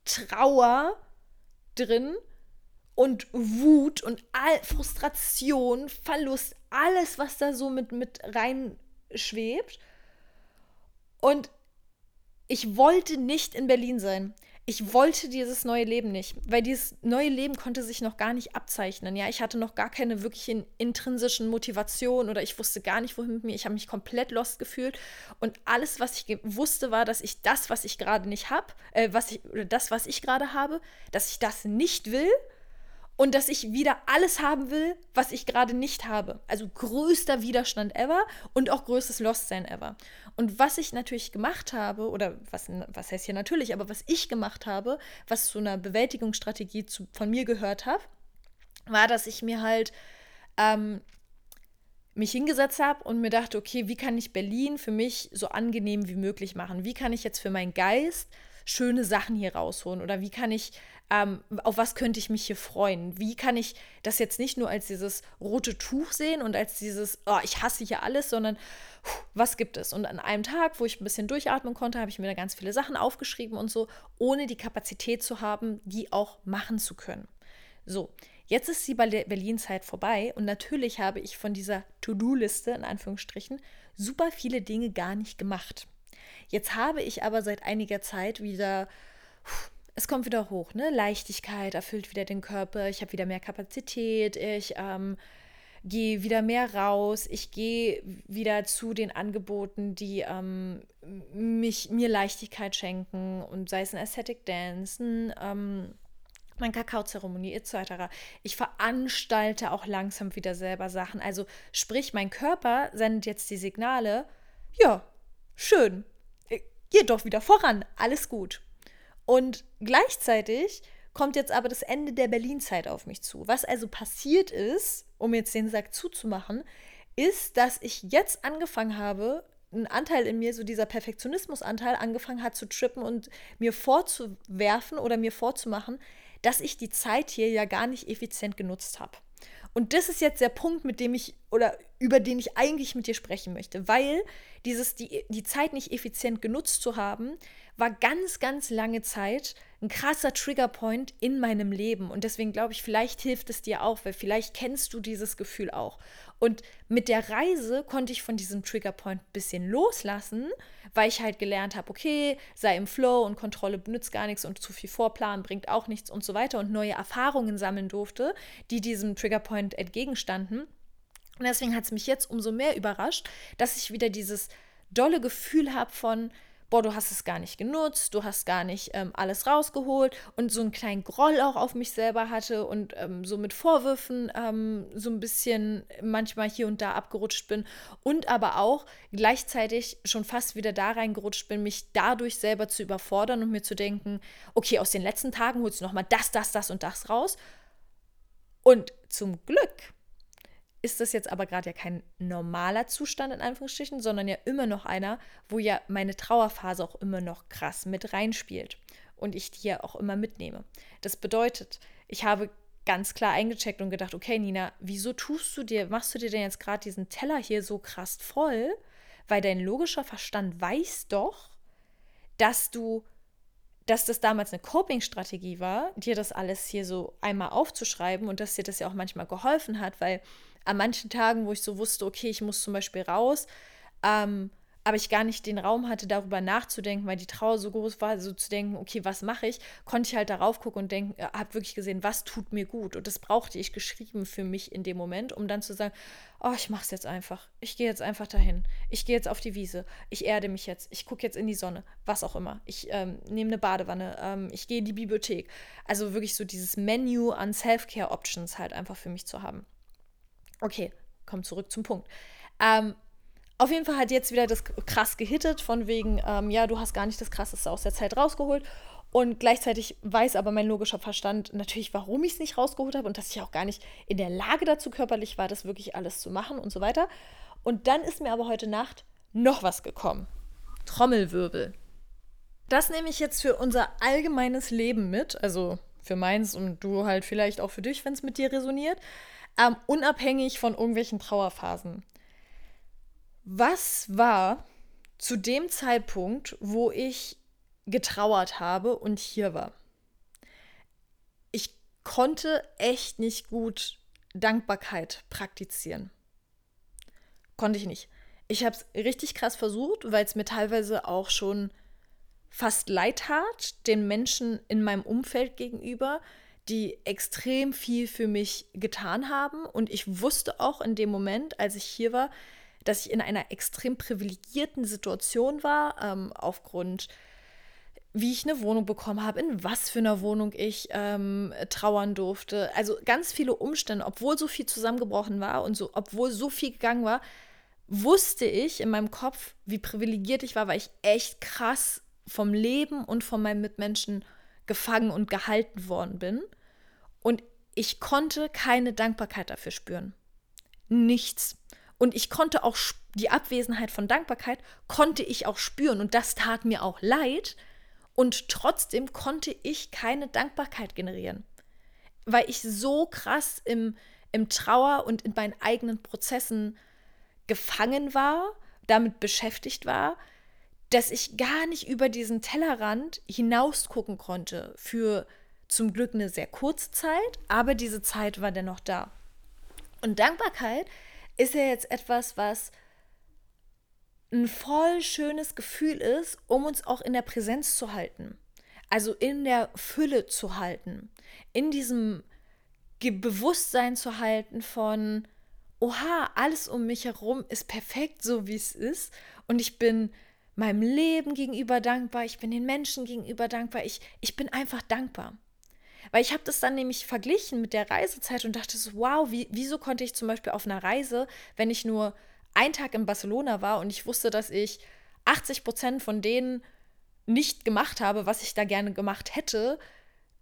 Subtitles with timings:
[0.06, 0.98] Trauer
[1.76, 2.16] drin
[2.96, 8.78] und Wut und all, Frustration, Verlust, alles, was da so mit, mit rein
[9.14, 9.80] schwebt.
[11.22, 11.50] Und
[12.48, 14.34] ich wollte nicht in Berlin sein
[14.70, 18.56] ich wollte dieses neue Leben nicht, weil dieses neue Leben konnte sich noch gar nicht
[18.56, 19.16] abzeichnen.
[19.16, 23.34] Ja, ich hatte noch gar keine wirklichen intrinsischen Motivationen oder ich wusste gar nicht, wohin
[23.34, 23.56] mit mir.
[23.56, 25.00] Ich habe mich komplett lost gefühlt
[25.40, 29.10] und alles, was ich wusste, war, dass ich das, was ich gerade nicht habe, äh,
[29.12, 32.30] was ich oder das, was ich gerade habe, dass ich das nicht will
[33.20, 36.40] und dass ich wieder alles haben will, was ich gerade nicht habe.
[36.48, 39.98] Also größter Widerstand ever und auch größtes Lostsein ever.
[40.38, 44.30] Und was ich natürlich gemacht habe, oder was, was heißt hier natürlich, aber was ich
[44.30, 48.02] gemacht habe, was zu einer Bewältigungsstrategie zu, von mir gehört habe,
[48.86, 49.92] war, dass ich mir halt
[50.56, 51.02] ähm,
[52.14, 56.08] mich hingesetzt habe und mir dachte, okay, wie kann ich Berlin für mich so angenehm
[56.08, 56.86] wie möglich machen?
[56.86, 58.30] Wie kann ich jetzt für meinen Geist
[58.64, 60.02] schöne Sachen hier rausholen?
[60.02, 60.72] Oder wie kann ich,
[61.10, 63.18] ähm, auf was könnte ich mich hier freuen?
[63.18, 67.20] Wie kann ich das jetzt nicht nur als dieses rote Tuch sehen und als dieses,
[67.26, 68.58] oh, ich hasse hier alles, sondern
[69.34, 69.92] was gibt es?
[69.92, 72.54] Und an einem Tag, wo ich ein bisschen durchatmen konnte, habe ich mir da ganz
[72.54, 73.88] viele Sachen aufgeschrieben und so,
[74.18, 77.28] ohne die Kapazität zu haben, die auch machen zu können.
[77.86, 78.14] So,
[78.50, 83.62] Jetzt ist die Berlin-Zeit vorbei und natürlich habe ich von dieser To-Do-Liste in Anführungsstrichen
[83.96, 85.86] super viele Dinge gar nicht gemacht.
[86.48, 88.88] Jetzt habe ich aber seit einiger Zeit wieder,
[90.00, 90.90] es kommt wieder hoch, ne?
[90.92, 95.18] Leichtigkeit erfüllt wieder den Körper, ich habe wieder mehr Kapazität, ich ähm,
[95.84, 100.84] gehe wieder mehr raus, ich gehe wieder zu den Angeboten, die ähm,
[101.34, 105.94] mich, mir Leichtigkeit schenken und sei es ein Aesthetic Dance, ein ähm,
[106.60, 108.10] meine Kakaozeremonie etc.
[108.42, 111.20] Ich veranstalte auch langsam wieder selber Sachen.
[111.20, 114.26] Also sprich, mein Körper sendet jetzt die Signale,
[114.82, 115.04] ja,
[115.56, 116.06] schön,
[116.48, 118.62] äh, geht doch wieder voran, alles gut.
[119.30, 120.82] Und gleichzeitig
[121.14, 123.48] kommt jetzt aber das Ende der Berlin-Zeit auf mich zu.
[123.48, 126.64] Was also passiert ist, um jetzt den Sack zuzumachen,
[127.16, 132.56] ist, dass ich jetzt angefangen habe, ein Anteil in mir, so dieser Perfektionismusanteil, angefangen hat
[132.56, 136.00] zu trippen und mir vorzuwerfen oder mir vorzumachen,
[136.42, 139.16] dass ich die Zeit hier ja gar nicht effizient genutzt habe.
[139.76, 143.06] Und das ist jetzt der Punkt, mit dem ich oder über den ich eigentlich mit
[143.06, 144.24] dir sprechen möchte, weil
[144.66, 147.38] dieses die, die Zeit nicht effizient genutzt zu haben,
[147.80, 152.84] war ganz ganz lange Zeit ein krasser Triggerpoint in meinem Leben und deswegen glaube ich,
[152.84, 156.00] vielleicht hilft es dir auch, weil vielleicht kennst du dieses Gefühl auch.
[156.38, 160.48] Und mit der Reise konnte ich von diesem Triggerpoint ein bisschen loslassen,
[160.94, 164.62] weil ich halt gelernt habe, okay, sei im Flow und Kontrolle benutzt gar nichts und
[164.62, 168.34] zu viel Vorplan bringt auch nichts und so weiter und neue Erfahrungen sammeln durfte,
[168.72, 170.68] die diesem Triggerpoint entgegenstanden.
[171.40, 174.50] Und deswegen hat es mich jetzt umso mehr überrascht, dass ich wieder dieses
[174.92, 176.32] dolle Gefühl habe von,
[176.70, 180.52] boah, du hast es gar nicht genutzt, du hast gar nicht ähm, alles rausgeholt und
[180.52, 184.86] so einen kleinen Groll auch auf mich selber hatte und ähm, so mit Vorwürfen ähm,
[184.94, 187.66] so ein bisschen manchmal hier und da abgerutscht bin
[188.04, 193.42] und aber auch gleichzeitig schon fast wieder da reingerutscht bin, mich dadurch selber zu überfordern
[193.42, 194.20] und mir zu denken,
[194.54, 197.38] okay, aus den letzten Tagen holst du nochmal das, das, das und das raus.
[198.62, 199.94] Und zum Glück
[200.82, 204.86] ist das jetzt aber gerade ja kein normaler Zustand in Anführungsstrichen, sondern ja immer noch
[204.86, 208.78] einer, wo ja meine Trauerphase auch immer noch krass mit reinspielt
[209.18, 210.64] und ich die ja auch immer mitnehme.
[211.02, 212.50] Das bedeutet, ich habe
[212.86, 216.42] ganz klar eingecheckt und gedacht, okay, Nina, wieso tust du dir, machst du dir denn
[216.42, 218.74] jetzt gerade diesen Teller hier so krass voll?
[219.28, 221.52] Weil dein logischer Verstand weiß doch,
[222.38, 223.04] dass du
[223.90, 228.56] dass das damals eine Coping-Strategie war, dir das alles hier so einmal aufzuschreiben und dass
[228.56, 230.22] dir das ja auch manchmal geholfen hat, weil
[230.64, 233.48] an manchen Tagen, wo ich so wusste, okay, ich muss zum Beispiel raus,
[234.04, 234.52] ähm,
[234.90, 238.18] aber ich gar nicht den Raum hatte, darüber nachzudenken, weil die Trauer so groß war,
[238.18, 241.26] so zu denken, okay, was mache ich, konnte ich halt darauf gucken und denken, äh,
[241.26, 242.96] habe wirklich gesehen, was tut mir gut.
[242.96, 245.94] Und das brauchte ich geschrieben für mich in dem Moment, um dann zu sagen,
[246.40, 247.50] oh, ich mache es jetzt einfach.
[247.60, 248.64] Ich gehe jetzt einfach dahin.
[248.90, 249.86] Ich gehe jetzt auf die Wiese.
[250.10, 250.88] Ich erde mich jetzt.
[250.90, 251.84] Ich gucke jetzt in die Sonne.
[252.08, 252.60] Was auch immer.
[252.66, 254.16] Ich ähm, nehme eine Badewanne.
[254.20, 255.52] Ähm, ich gehe in die Bibliothek.
[255.86, 259.68] Also wirklich so dieses Menü an Self-Care-Options halt einfach für mich zu haben.
[260.62, 260.92] Okay,
[261.28, 262.08] komm zurück zum Punkt.
[262.60, 262.96] Ähm,
[263.60, 266.94] auf jeden Fall hat jetzt wieder das krass gehittet, von wegen, ähm, ja, du hast
[266.94, 268.64] gar nicht das Krasseste aus der Zeit rausgeholt.
[269.12, 273.18] Und gleichzeitig weiß aber mein logischer Verstand natürlich, warum ich es nicht rausgeholt habe und
[273.18, 276.30] dass ich auch gar nicht in der Lage dazu körperlich war, das wirklich alles zu
[276.30, 277.10] machen und so weiter.
[277.64, 280.28] Und dann ist mir aber heute Nacht noch was gekommen.
[280.86, 281.74] Trommelwirbel.
[282.70, 287.26] Das nehme ich jetzt für unser allgemeines Leben mit, also für meins und du halt
[287.26, 289.00] vielleicht auch für dich, wenn es mit dir resoniert
[289.60, 292.04] ähm, unabhängig von irgendwelchen Trauerphasen.
[293.44, 294.66] Was war
[295.18, 297.38] zu dem Zeitpunkt, wo ich
[297.86, 299.74] getrauert habe und hier war?
[301.52, 303.98] Ich konnte echt nicht gut
[304.34, 306.12] Dankbarkeit praktizieren.
[307.58, 308.10] Konnte ich nicht.
[308.48, 311.72] Ich habe es richtig krass versucht, weil es mir teilweise auch schon
[312.50, 316.22] fast leid tat, den Menschen in meinem Umfeld gegenüber,
[316.68, 319.66] die extrem viel für mich getan haben.
[319.66, 322.32] Und ich wusste auch in dem Moment, als ich hier war,
[322.90, 327.08] dass ich in einer extrem privilegierten Situation war, ähm, aufgrund,
[328.14, 332.76] wie ich eine Wohnung bekommen habe, in was für einer Wohnung ich ähm, trauern durfte.
[332.76, 337.06] Also ganz viele Umstände, obwohl so viel zusammengebrochen war und so, obwohl so viel gegangen
[337.06, 337.22] war,
[337.88, 343.06] wusste ich in meinem Kopf, wie privilegiert ich war, weil ich echt krass vom Leben
[343.06, 344.26] und von meinen Mitmenschen
[344.66, 346.42] gefangen und gehalten worden bin.
[347.22, 347.44] Und
[347.76, 350.14] ich konnte keine Dankbarkeit dafür spüren.
[350.88, 351.56] Nichts.
[352.00, 352.78] Und ich konnte auch
[353.14, 356.00] die Abwesenheit von Dankbarkeit, konnte ich auch spüren.
[356.00, 357.56] Und das tat mir auch leid.
[358.16, 361.44] Und trotzdem konnte ich keine Dankbarkeit generieren.
[362.26, 363.98] Weil ich so krass im,
[364.32, 366.78] im Trauer und in meinen eigenen Prozessen
[367.48, 368.54] gefangen war,
[368.88, 370.18] damit beschäftigt war,
[370.90, 375.28] dass ich gar nicht über diesen Tellerrand hinaus gucken konnte für
[375.68, 379.12] zum Glück eine sehr kurze Zeit, aber diese Zeit war dennoch da.
[380.02, 380.88] Und Dankbarkeit
[381.40, 382.72] ist ja jetzt etwas, was
[384.32, 388.38] ein voll schönes Gefühl ist, um uns auch in der Präsenz zu halten.
[388.90, 391.10] Also in der Fülle zu halten.
[391.54, 392.24] In diesem
[393.00, 395.28] Bewusstsein zu halten von,
[395.80, 399.14] oha, alles um mich herum ist perfekt so, wie es ist.
[399.48, 400.12] Und ich bin
[400.56, 405.38] meinem Leben gegenüber dankbar, ich bin den Menschen gegenüber dankbar, ich, ich bin einfach dankbar.
[406.12, 409.48] Weil ich habe das dann nämlich verglichen mit der Reisezeit und dachte so, wow, wie,
[409.52, 412.16] wieso konnte ich zum Beispiel auf einer Reise, wenn ich nur
[412.54, 414.80] einen Tag in Barcelona war und ich wusste, dass ich
[415.26, 416.64] 80 Prozent von denen
[417.26, 419.78] nicht gemacht habe, was ich da gerne gemacht hätte,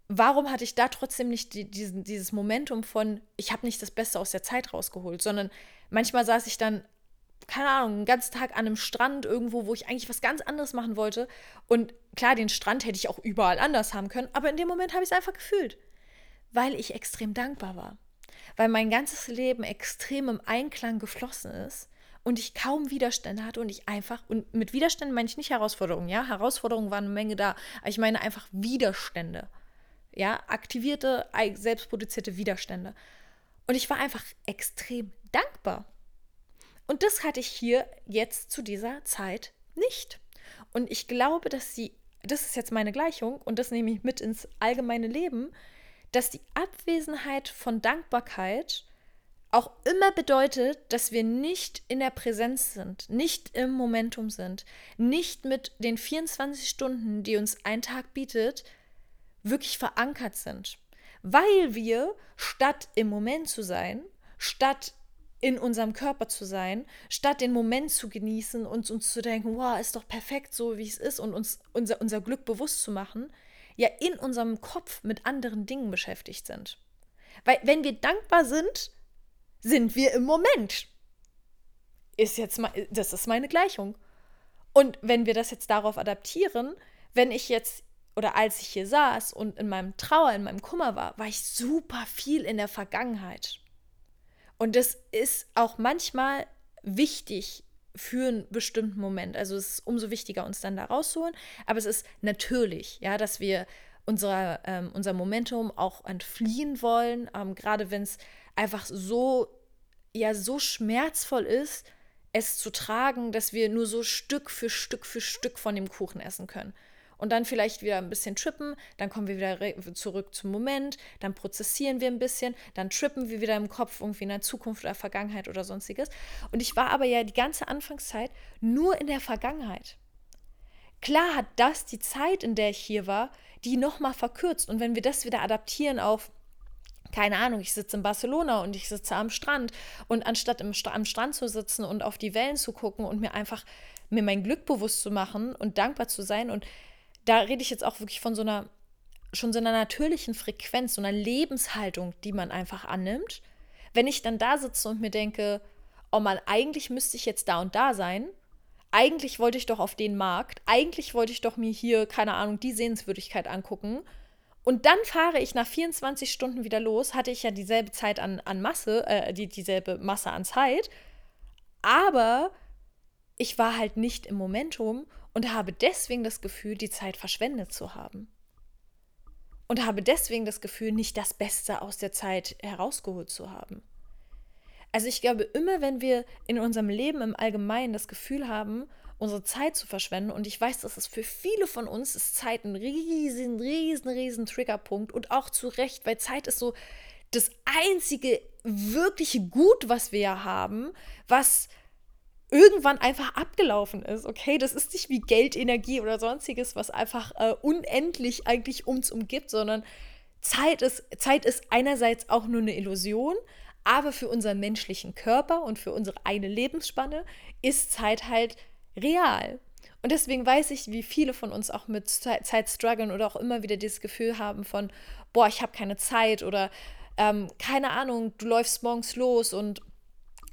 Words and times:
warum 0.08 0.50
hatte 0.50 0.64
ich 0.64 0.76
da 0.76 0.88
trotzdem 0.88 1.28
nicht 1.28 1.54
die, 1.54 1.70
diesen, 1.70 2.04
dieses 2.04 2.32
Momentum 2.32 2.84
von, 2.84 3.22
ich 3.36 3.52
habe 3.52 3.66
nicht 3.66 3.82
das 3.82 3.92
Beste 3.92 4.20
aus 4.20 4.32
der 4.32 4.44
Zeit 4.44 4.74
rausgeholt, 4.74 5.22
sondern 5.22 5.52
manchmal 5.90 6.26
saß 6.26 6.48
ich 6.48 6.58
dann 6.58 6.84
keine 7.46 7.70
Ahnung, 7.70 7.98
einen 7.98 8.06
ganzen 8.06 8.34
Tag 8.34 8.52
an 8.52 8.66
einem 8.66 8.76
Strand 8.76 9.26
irgendwo, 9.26 9.66
wo 9.66 9.74
ich 9.74 9.88
eigentlich 9.88 10.10
was 10.10 10.22
ganz 10.22 10.42
anderes 10.42 10.74
machen 10.74 10.98
wollte. 10.98 11.28
Und 11.68 11.94
klar, 12.16 12.36
den 12.36 12.50
Strand 12.50 12.86
hätte 12.86 12.98
ich 12.98 13.10
auch 13.10 13.20
überall 13.20 13.60
anders 13.60 13.94
haben 13.94 14.10
können, 14.10 14.30
aber 14.34 14.50
in 14.50 14.58
dem 14.58 14.68
Moment 14.68 14.94
habe 14.94 15.04
ich 15.04 15.12
es 15.12 15.16
einfach 15.16 15.34
gefühlt, 15.34 15.78
weil 16.52 16.74
ich 16.74 16.94
extrem 16.94 17.34
dankbar 17.34 17.76
war. 17.76 17.98
Weil 18.56 18.70
mein 18.70 18.90
ganzes 18.90 19.28
Leben 19.28 19.64
extrem 19.64 20.30
im 20.30 20.42
Einklang 20.46 21.00
geflossen 21.00 21.52
ist 21.52 21.90
und 22.24 22.40
ich 22.40 22.54
kaum 22.54 22.90
Widerstände 22.90 23.46
hatte 23.46 23.62
und 23.62 23.70
ich 23.70 23.88
einfach, 23.88 24.22
und 24.28 24.54
mit 24.54 24.74
Widerständen 24.74 25.16
meine 25.16 25.30
ich 25.30 25.38
nicht 25.38 25.50
Herausforderungen, 25.50 26.10
ja, 26.10 26.26
Herausforderungen 26.26 26.92
waren 26.92 27.06
eine 27.06 27.14
Menge 27.14 27.36
da, 27.36 27.56
aber 27.80 27.90
ich 27.90 27.98
meine 27.98 28.22
einfach 28.22 28.48
Widerstände, 28.52 29.50
ja, 30.14 30.42
aktivierte, 30.48 31.28
selbstproduzierte 31.54 32.36
Widerstände. 32.36 32.96
Und 33.68 33.76
ich 33.76 33.90
war 33.90 33.98
einfach 33.98 34.24
extrem 34.46 35.12
dankbar. 35.32 35.86
Und 36.88 37.04
das 37.04 37.24
hatte 37.24 37.40
ich 37.40 37.48
hier 37.48 37.86
jetzt 38.06 38.52
zu 38.52 38.62
dieser 38.62 39.04
Zeit 39.04 39.54
nicht. 39.76 40.20
Und 40.74 40.90
ich 40.90 41.08
glaube, 41.08 41.50
dass 41.50 41.76
sie, 41.76 41.94
das 42.24 42.42
ist 42.46 42.56
jetzt 42.56 42.72
meine 42.72 42.92
Gleichung 42.92 43.42
und 43.42 43.60
das 43.60 43.72
nehme 43.72 43.92
ich 43.92 44.04
mit 44.04 44.22
ins 44.22 44.48
allgemeine 44.60 45.08
Leben, 45.08 45.52
dass 46.12 46.30
die 46.30 46.42
Abwesenheit 46.54 47.50
von 47.50 47.82
Dankbarkeit 47.82 48.86
auch 49.52 49.72
immer 49.86 50.12
bedeutet, 50.12 50.80
dass 50.90 51.12
wir 51.12 51.24
nicht 51.24 51.84
in 51.88 52.00
der 52.00 52.10
Präsenz 52.10 52.74
sind, 52.74 53.10
nicht 53.10 53.56
im 53.56 53.72
Momentum 53.72 54.30
sind, 54.30 54.66
nicht 54.98 55.46
mit 55.46 55.72
den 55.80 55.98
24 55.98 56.68
Stunden, 56.68 57.24
die 57.24 57.38
uns 57.38 57.58
ein 57.64 57.82
Tag 57.82 58.14
bietet, 58.14 58.64
wirklich 59.44 59.78
verankert 59.78 60.36
sind. 60.36 60.78
Weil 61.24 61.74
wir, 61.74 62.14
statt 62.36 62.90
im 62.96 63.08
Moment 63.08 63.50
zu 63.50 63.64
sein, 63.64 64.04
statt 64.38 64.94
in 65.40 65.60
unserem 65.60 65.94
Körper 65.94 66.28
zu 66.28 66.46
sein, 66.46 66.86
statt 67.10 67.42
den 67.42 67.54
Moment 67.54 67.92
zu 67.92 68.10
genießen 68.10 68.66
und 68.66 68.90
uns 68.90 69.14
zu 69.14 69.22
denken, 69.22 69.56
wow, 69.56 69.80
ist 69.80 69.96
doch 69.96 70.08
perfekt 70.08 70.54
so, 70.54 70.78
wie 70.78 70.88
es 70.88 70.98
ist 70.98 71.20
und 71.20 71.34
uns 71.34 71.60
unser, 71.74 72.02
unser 72.02 72.22
Glück 72.22 72.46
bewusst 72.46 72.82
zu 72.82 72.92
machen, 72.92 73.32
ja 73.76 73.90
in 74.00 74.18
unserem 74.18 74.62
Kopf 74.62 75.04
mit 75.04 75.26
anderen 75.26 75.66
Dingen 75.66 75.92
beschäftigt 75.92 76.48
sind. 76.48 76.80
Weil 77.46 77.60
wenn 77.64 77.84
wir 77.84 77.94
dankbar 77.94 78.46
sind, 78.46 78.92
sind 79.60 79.96
wir 79.96 80.14
im 80.14 80.24
Moment. 80.24 80.88
Ist 82.18 82.38
jetzt 82.38 82.58
mal, 82.58 82.72
das 82.90 83.14
ist 83.14 83.28
meine 83.28 83.48
Gleichung. 83.48 83.96
Und 84.74 84.98
wenn 85.02 85.28
wir 85.28 85.36
das 85.36 85.52
jetzt 85.52 85.70
darauf 85.70 85.98
adaptieren, 86.00 86.76
wenn 87.14 87.32
ich 87.32 87.50
jetzt 87.50 87.84
oder 88.16 88.36
als 88.36 88.60
ich 88.62 88.70
hier 88.70 88.88
saß 88.88 89.34
und 89.34 89.60
in 89.60 89.70
meinem 89.70 89.96
Trauer, 89.98 90.34
in 90.34 90.44
meinem 90.44 90.64
Kummer 90.64 90.96
war, 90.96 91.16
war 91.20 91.28
ich 91.28 91.44
super 91.44 92.04
viel 92.08 92.44
in 92.44 92.58
der 92.58 92.68
Vergangenheit. 92.68 93.60
Und 94.58 94.76
das 94.76 94.98
ist 95.12 95.48
auch 95.56 95.78
manchmal 95.78 96.48
wichtig 96.84 97.64
für 97.96 98.28
einen 98.28 98.48
bestimmten 98.50 99.00
Moment. 99.00 99.36
Also 99.36 99.56
es 99.56 99.70
ist 99.70 99.88
umso 99.88 100.10
wichtiger, 100.10 100.46
uns 100.46 100.62
dann 100.62 100.78
da 100.78 100.86
rauszuholen. 100.86 101.36
Aber 101.66 101.80
es 101.80 101.86
ist 101.86 102.06
natürlich, 102.22 103.00
ja, 103.02 103.18
dass 103.18 103.40
wir 103.40 103.66
unserer, 104.06 104.62
ähm, 104.66 104.92
unser 104.94 105.14
Momentum 105.14 105.72
auch 105.76 106.06
entfliehen 106.06 106.82
wollen, 106.82 107.30
ähm, 107.36 107.56
gerade 107.56 107.92
wenn 107.92 108.04
es 108.04 108.18
einfach 108.56 108.86
so, 108.86 109.48
ja, 110.14 110.34
so 110.34 110.60
schmerzvoll 110.60 111.44
ist, 111.44 111.86
es 112.34 112.58
zu 112.58 112.72
tragen, 112.72 113.32
dass 113.32 113.54
wir 113.54 113.70
nur 113.70 113.86
so 113.86 114.04
Stück 114.04 114.50
für 114.50 114.70
Stück 114.70 115.06
für 115.06 115.22
Stück 115.22 115.60
von 115.60 115.76
dem 115.76 115.90
Kuchen 115.90 116.22
essen 116.22 116.48
können 116.48 116.74
und 117.18 117.32
dann 117.32 117.46
vielleicht 117.46 117.82
wieder 117.82 117.98
ein 117.98 118.10
bisschen 118.10 118.36
trippen, 118.36 118.76
dann 118.98 119.10
kommen 119.10 119.28
wir 119.28 119.38
wieder 119.38 119.94
zurück 119.94 120.34
zum 120.34 120.52
Moment, 120.52 120.98
dann 121.20 121.34
prozessieren 121.34 122.02
wir 122.02 122.08
ein 122.08 122.20
bisschen, 122.20 122.56
dann 122.74 122.90
trippen 122.90 123.30
wir 123.30 123.42
wieder 123.42 123.56
im 123.56 123.70
Kopf 123.70 124.02
irgendwie 124.02 124.24
in 124.24 124.30
der 124.30 124.42
Zukunft 124.42 124.84
oder 124.84 124.96
Vergangenheit 124.96 125.48
oder 125.48 125.64
sonstiges. 125.64 126.10
Und 126.52 126.62
ich 126.62 126.76
war 126.76 126.90
aber 126.90 127.06
ja 127.06 127.24
die 127.24 127.34
ganze 127.34 127.68
Anfangszeit 127.68 128.32
nur 128.62 129.00
in 129.00 129.08
der 129.08 129.20
Vergangenheit. 129.20 129.98
Klar 131.02 131.36
hat 131.36 131.46
das 131.58 131.86
die 131.86 132.00
Zeit, 132.00 132.44
in 132.44 132.56
der 132.56 132.72
ich 132.72 132.80
hier 132.80 133.08
war, 133.08 133.32
die 133.64 133.78
nochmal 133.78 134.14
verkürzt. 134.14 134.68
Und 134.70 134.80
wenn 134.80 134.96
wir 134.96 135.02
das 135.02 135.26
wieder 135.26 135.42
adaptieren 135.42 136.00
auf 136.00 136.32
keine 137.12 137.38
Ahnung, 137.38 137.62
ich 137.62 137.74
sitze 137.74 137.96
in 137.96 138.04
Barcelona 138.04 138.62
und 138.62 138.76
ich 138.76 138.90
sitze 138.90 139.16
am 139.16 139.30
Strand 139.30 139.72
und 140.10 140.26
anstatt 140.26 140.60
im, 140.60 140.74
am 140.92 141.06
Strand 141.06 141.36
zu 141.36 141.48
sitzen 141.48 141.86
und 141.86 142.04
auf 142.04 142.18
die 142.18 142.34
Wellen 142.34 142.58
zu 142.58 142.74
gucken 142.74 143.06
und 143.06 143.22
mir 143.22 143.34
einfach 143.34 143.64
mir 144.10 144.24
mein 144.24 144.44
Glück 144.44 144.66
bewusst 144.66 145.02
zu 145.02 145.12
machen 145.12 145.56
und 145.56 145.78
dankbar 145.78 146.08
zu 146.08 146.22
sein 146.22 146.50
und 146.50 146.66
da 147.28 147.40
rede 147.40 147.62
ich 147.62 147.70
jetzt 147.70 147.84
auch 147.84 148.00
wirklich 148.00 148.22
von 148.22 148.36
so 148.36 148.42
einer, 148.42 148.70
schon 149.34 149.54
so 149.54 149.60
einer 149.60 149.72
natürlichen 149.72 150.34
Frequenz, 150.34 150.96
so 150.96 151.02
einer 151.02 151.12
Lebenshaltung, 151.12 152.14
die 152.24 152.32
man 152.32 152.52
einfach 152.52 152.86
annimmt. 152.86 153.42
Wenn 153.94 154.08
ich 154.08 154.22
dann 154.22 154.38
da 154.38 154.58
sitze 154.58 154.90
und 154.90 155.02
mir 155.02 155.12
denke, 155.12 155.62
oh 156.12 156.20
mal, 156.20 156.42
eigentlich 156.46 156.90
müsste 156.90 157.18
ich 157.18 157.26
jetzt 157.26 157.48
da 157.48 157.62
und 157.62 157.76
da 157.76 157.94
sein, 157.94 158.28
eigentlich 158.92 159.40
wollte 159.40 159.58
ich 159.58 159.66
doch 159.66 159.80
auf 159.80 159.96
den 159.96 160.16
Markt, 160.16 160.62
eigentlich 160.66 161.14
wollte 161.14 161.34
ich 161.34 161.42
doch 161.42 161.58
mir 161.58 161.72
hier, 161.72 162.06
keine 162.06 162.34
Ahnung, 162.34 162.60
die 162.60 162.72
Sehenswürdigkeit 162.72 163.48
angucken. 163.48 164.00
Und 164.64 164.86
dann 164.86 164.98
fahre 165.04 165.40
ich 165.40 165.56
nach 165.56 165.68
24 165.68 166.32
Stunden 166.32 166.64
wieder 166.64 166.80
los, 166.80 167.14
hatte 167.14 167.32
ich 167.32 167.44
ja 167.44 167.52
dieselbe 167.52 167.92
Zeit 167.92 168.20
an, 168.20 168.42
an 168.46 168.62
Masse, 168.62 169.06
äh, 169.08 169.34
die, 169.34 169.48
dieselbe 169.48 169.98
Masse 169.98 170.32
an 170.32 170.46
Zeit, 170.46 170.90
aber 171.82 172.52
ich 173.38 173.58
war 173.58 173.78
halt 173.78 173.98
nicht 173.98 174.26
im 174.26 174.36
Momentum 174.36 175.06
und 175.38 175.54
habe 175.54 175.72
deswegen 175.72 176.24
das 176.24 176.42
Gefühl, 176.42 176.76
die 176.76 176.90
Zeit 176.90 177.16
verschwendet 177.16 177.72
zu 177.72 177.94
haben. 177.94 178.28
Und 179.68 179.86
habe 179.86 180.02
deswegen 180.02 180.46
das 180.46 180.62
Gefühl, 180.62 180.92
nicht 180.92 181.16
das 181.16 181.36
Beste 181.36 181.84
aus 181.84 181.98
der 181.98 182.12
Zeit 182.12 182.56
herausgeholt 182.64 183.30
zu 183.30 183.52
haben. 183.52 183.84
Also 184.92 185.06
ich 185.06 185.22
glaube, 185.22 185.44
immer 185.44 185.80
wenn 185.80 186.02
wir 186.02 186.26
in 186.48 186.58
unserem 186.58 186.90
Leben 186.90 187.22
im 187.22 187.36
Allgemeinen 187.36 187.94
das 187.94 188.08
Gefühl 188.08 188.48
haben, 188.48 188.90
unsere 189.20 189.44
Zeit 189.44 189.76
zu 189.76 189.86
verschwenden, 189.86 190.32
und 190.32 190.48
ich 190.48 190.60
weiß, 190.60 190.82
dass 190.82 190.98
es 190.98 191.06
für 191.06 191.22
viele 191.22 191.68
von 191.68 191.88
uns 191.88 192.16
ist 192.16 192.36
Zeit 192.36 192.66
ein 192.66 192.76
riesen, 192.76 193.60
riesen, 193.60 194.10
riesen 194.10 194.48
Triggerpunkt 194.48 195.12
und 195.12 195.30
auch 195.30 195.52
zu 195.52 195.68
Recht, 195.68 196.08
weil 196.08 196.18
Zeit 196.18 196.48
ist 196.48 196.58
so 196.58 196.74
das 197.30 197.52
einzige 197.92 198.42
wirkliche 198.64 199.42
Gut, 199.42 199.88
was 199.88 200.12
wir 200.12 200.20
ja 200.20 200.44
haben, 200.44 200.94
was 201.28 201.70
irgendwann 202.50 202.98
einfach 202.98 203.36
abgelaufen 203.36 204.04
ist. 204.04 204.26
Okay, 204.26 204.58
das 204.58 204.74
ist 204.74 204.94
nicht 204.94 205.10
wie 205.10 205.20
Geld, 205.20 205.56
Energie 205.56 206.02
oder 206.02 206.20
sonstiges, 206.20 206.76
was 206.76 206.90
einfach 206.90 207.32
äh, 207.36 207.54
unendlich 207.62 208.48
eigentlich 208.48 208.88
uns 208.88 209.12
umgibt, 209.12 209.50
sondern 209.50 209.84
Zeit 210.42 210.82
ist, 210.82 211.04
Zeit 211.18 211.46
ist 211.46 211.64
einerseits 211.70 212.30
auch 212.30 212.48
nur 212.48 212.62
eine 212.62 212.78
Illusion, 212.78 213.36
aber 213.84 214.12
für 214.12 214.30
unseren 214.30 214.60
menschlichen 214.60 215.16
Körper 215.16 215.64
und 215.64 215.80
für 215.80 215.92
unsere 215.92 216.18
eine 216.26 216.48
Lebensspanne 216.48 217.26
ist 217.62 217.92
Zeit 217.92 218.28
halt 218.30 218.56
real. 218.96 219.60
Und 220.02 220.12
deswegen 220.12 220.46
weiß 220.46 220.72
ich, 220.72 220.90
wie 220.92 221.04
viele 221.04 221.34
von 221.34 221.52
uns 221.52 221.70
auch 221.70 221.88
mit 221.88 222.08
Zeit 222.08 222.70
strugglen 222.70 223.12
oder 223.12 223.28
auch 223.28 223.36
immer 223.36 223.64
wieder 223.64 223.78
dieses 223.78 224.00
Gefühl 224.00 224.38
haben 224.38 224.64
von, 224.64 224.92
boah, 225.34 225.48
ich 225.48 225.62
habe 225.62 225.72
keine 225.72 225.98
Zeit 225.98 226.44
oder 226.44 226.70
ähm, 227.18 227.48
keine 227.60 227.92
Ahnung, 227.92 228.34
du 228.38 228.48
läufst 228.48 228.84
morgens 228.84 229.16
los 229.16 229.54
und 229.54 229.82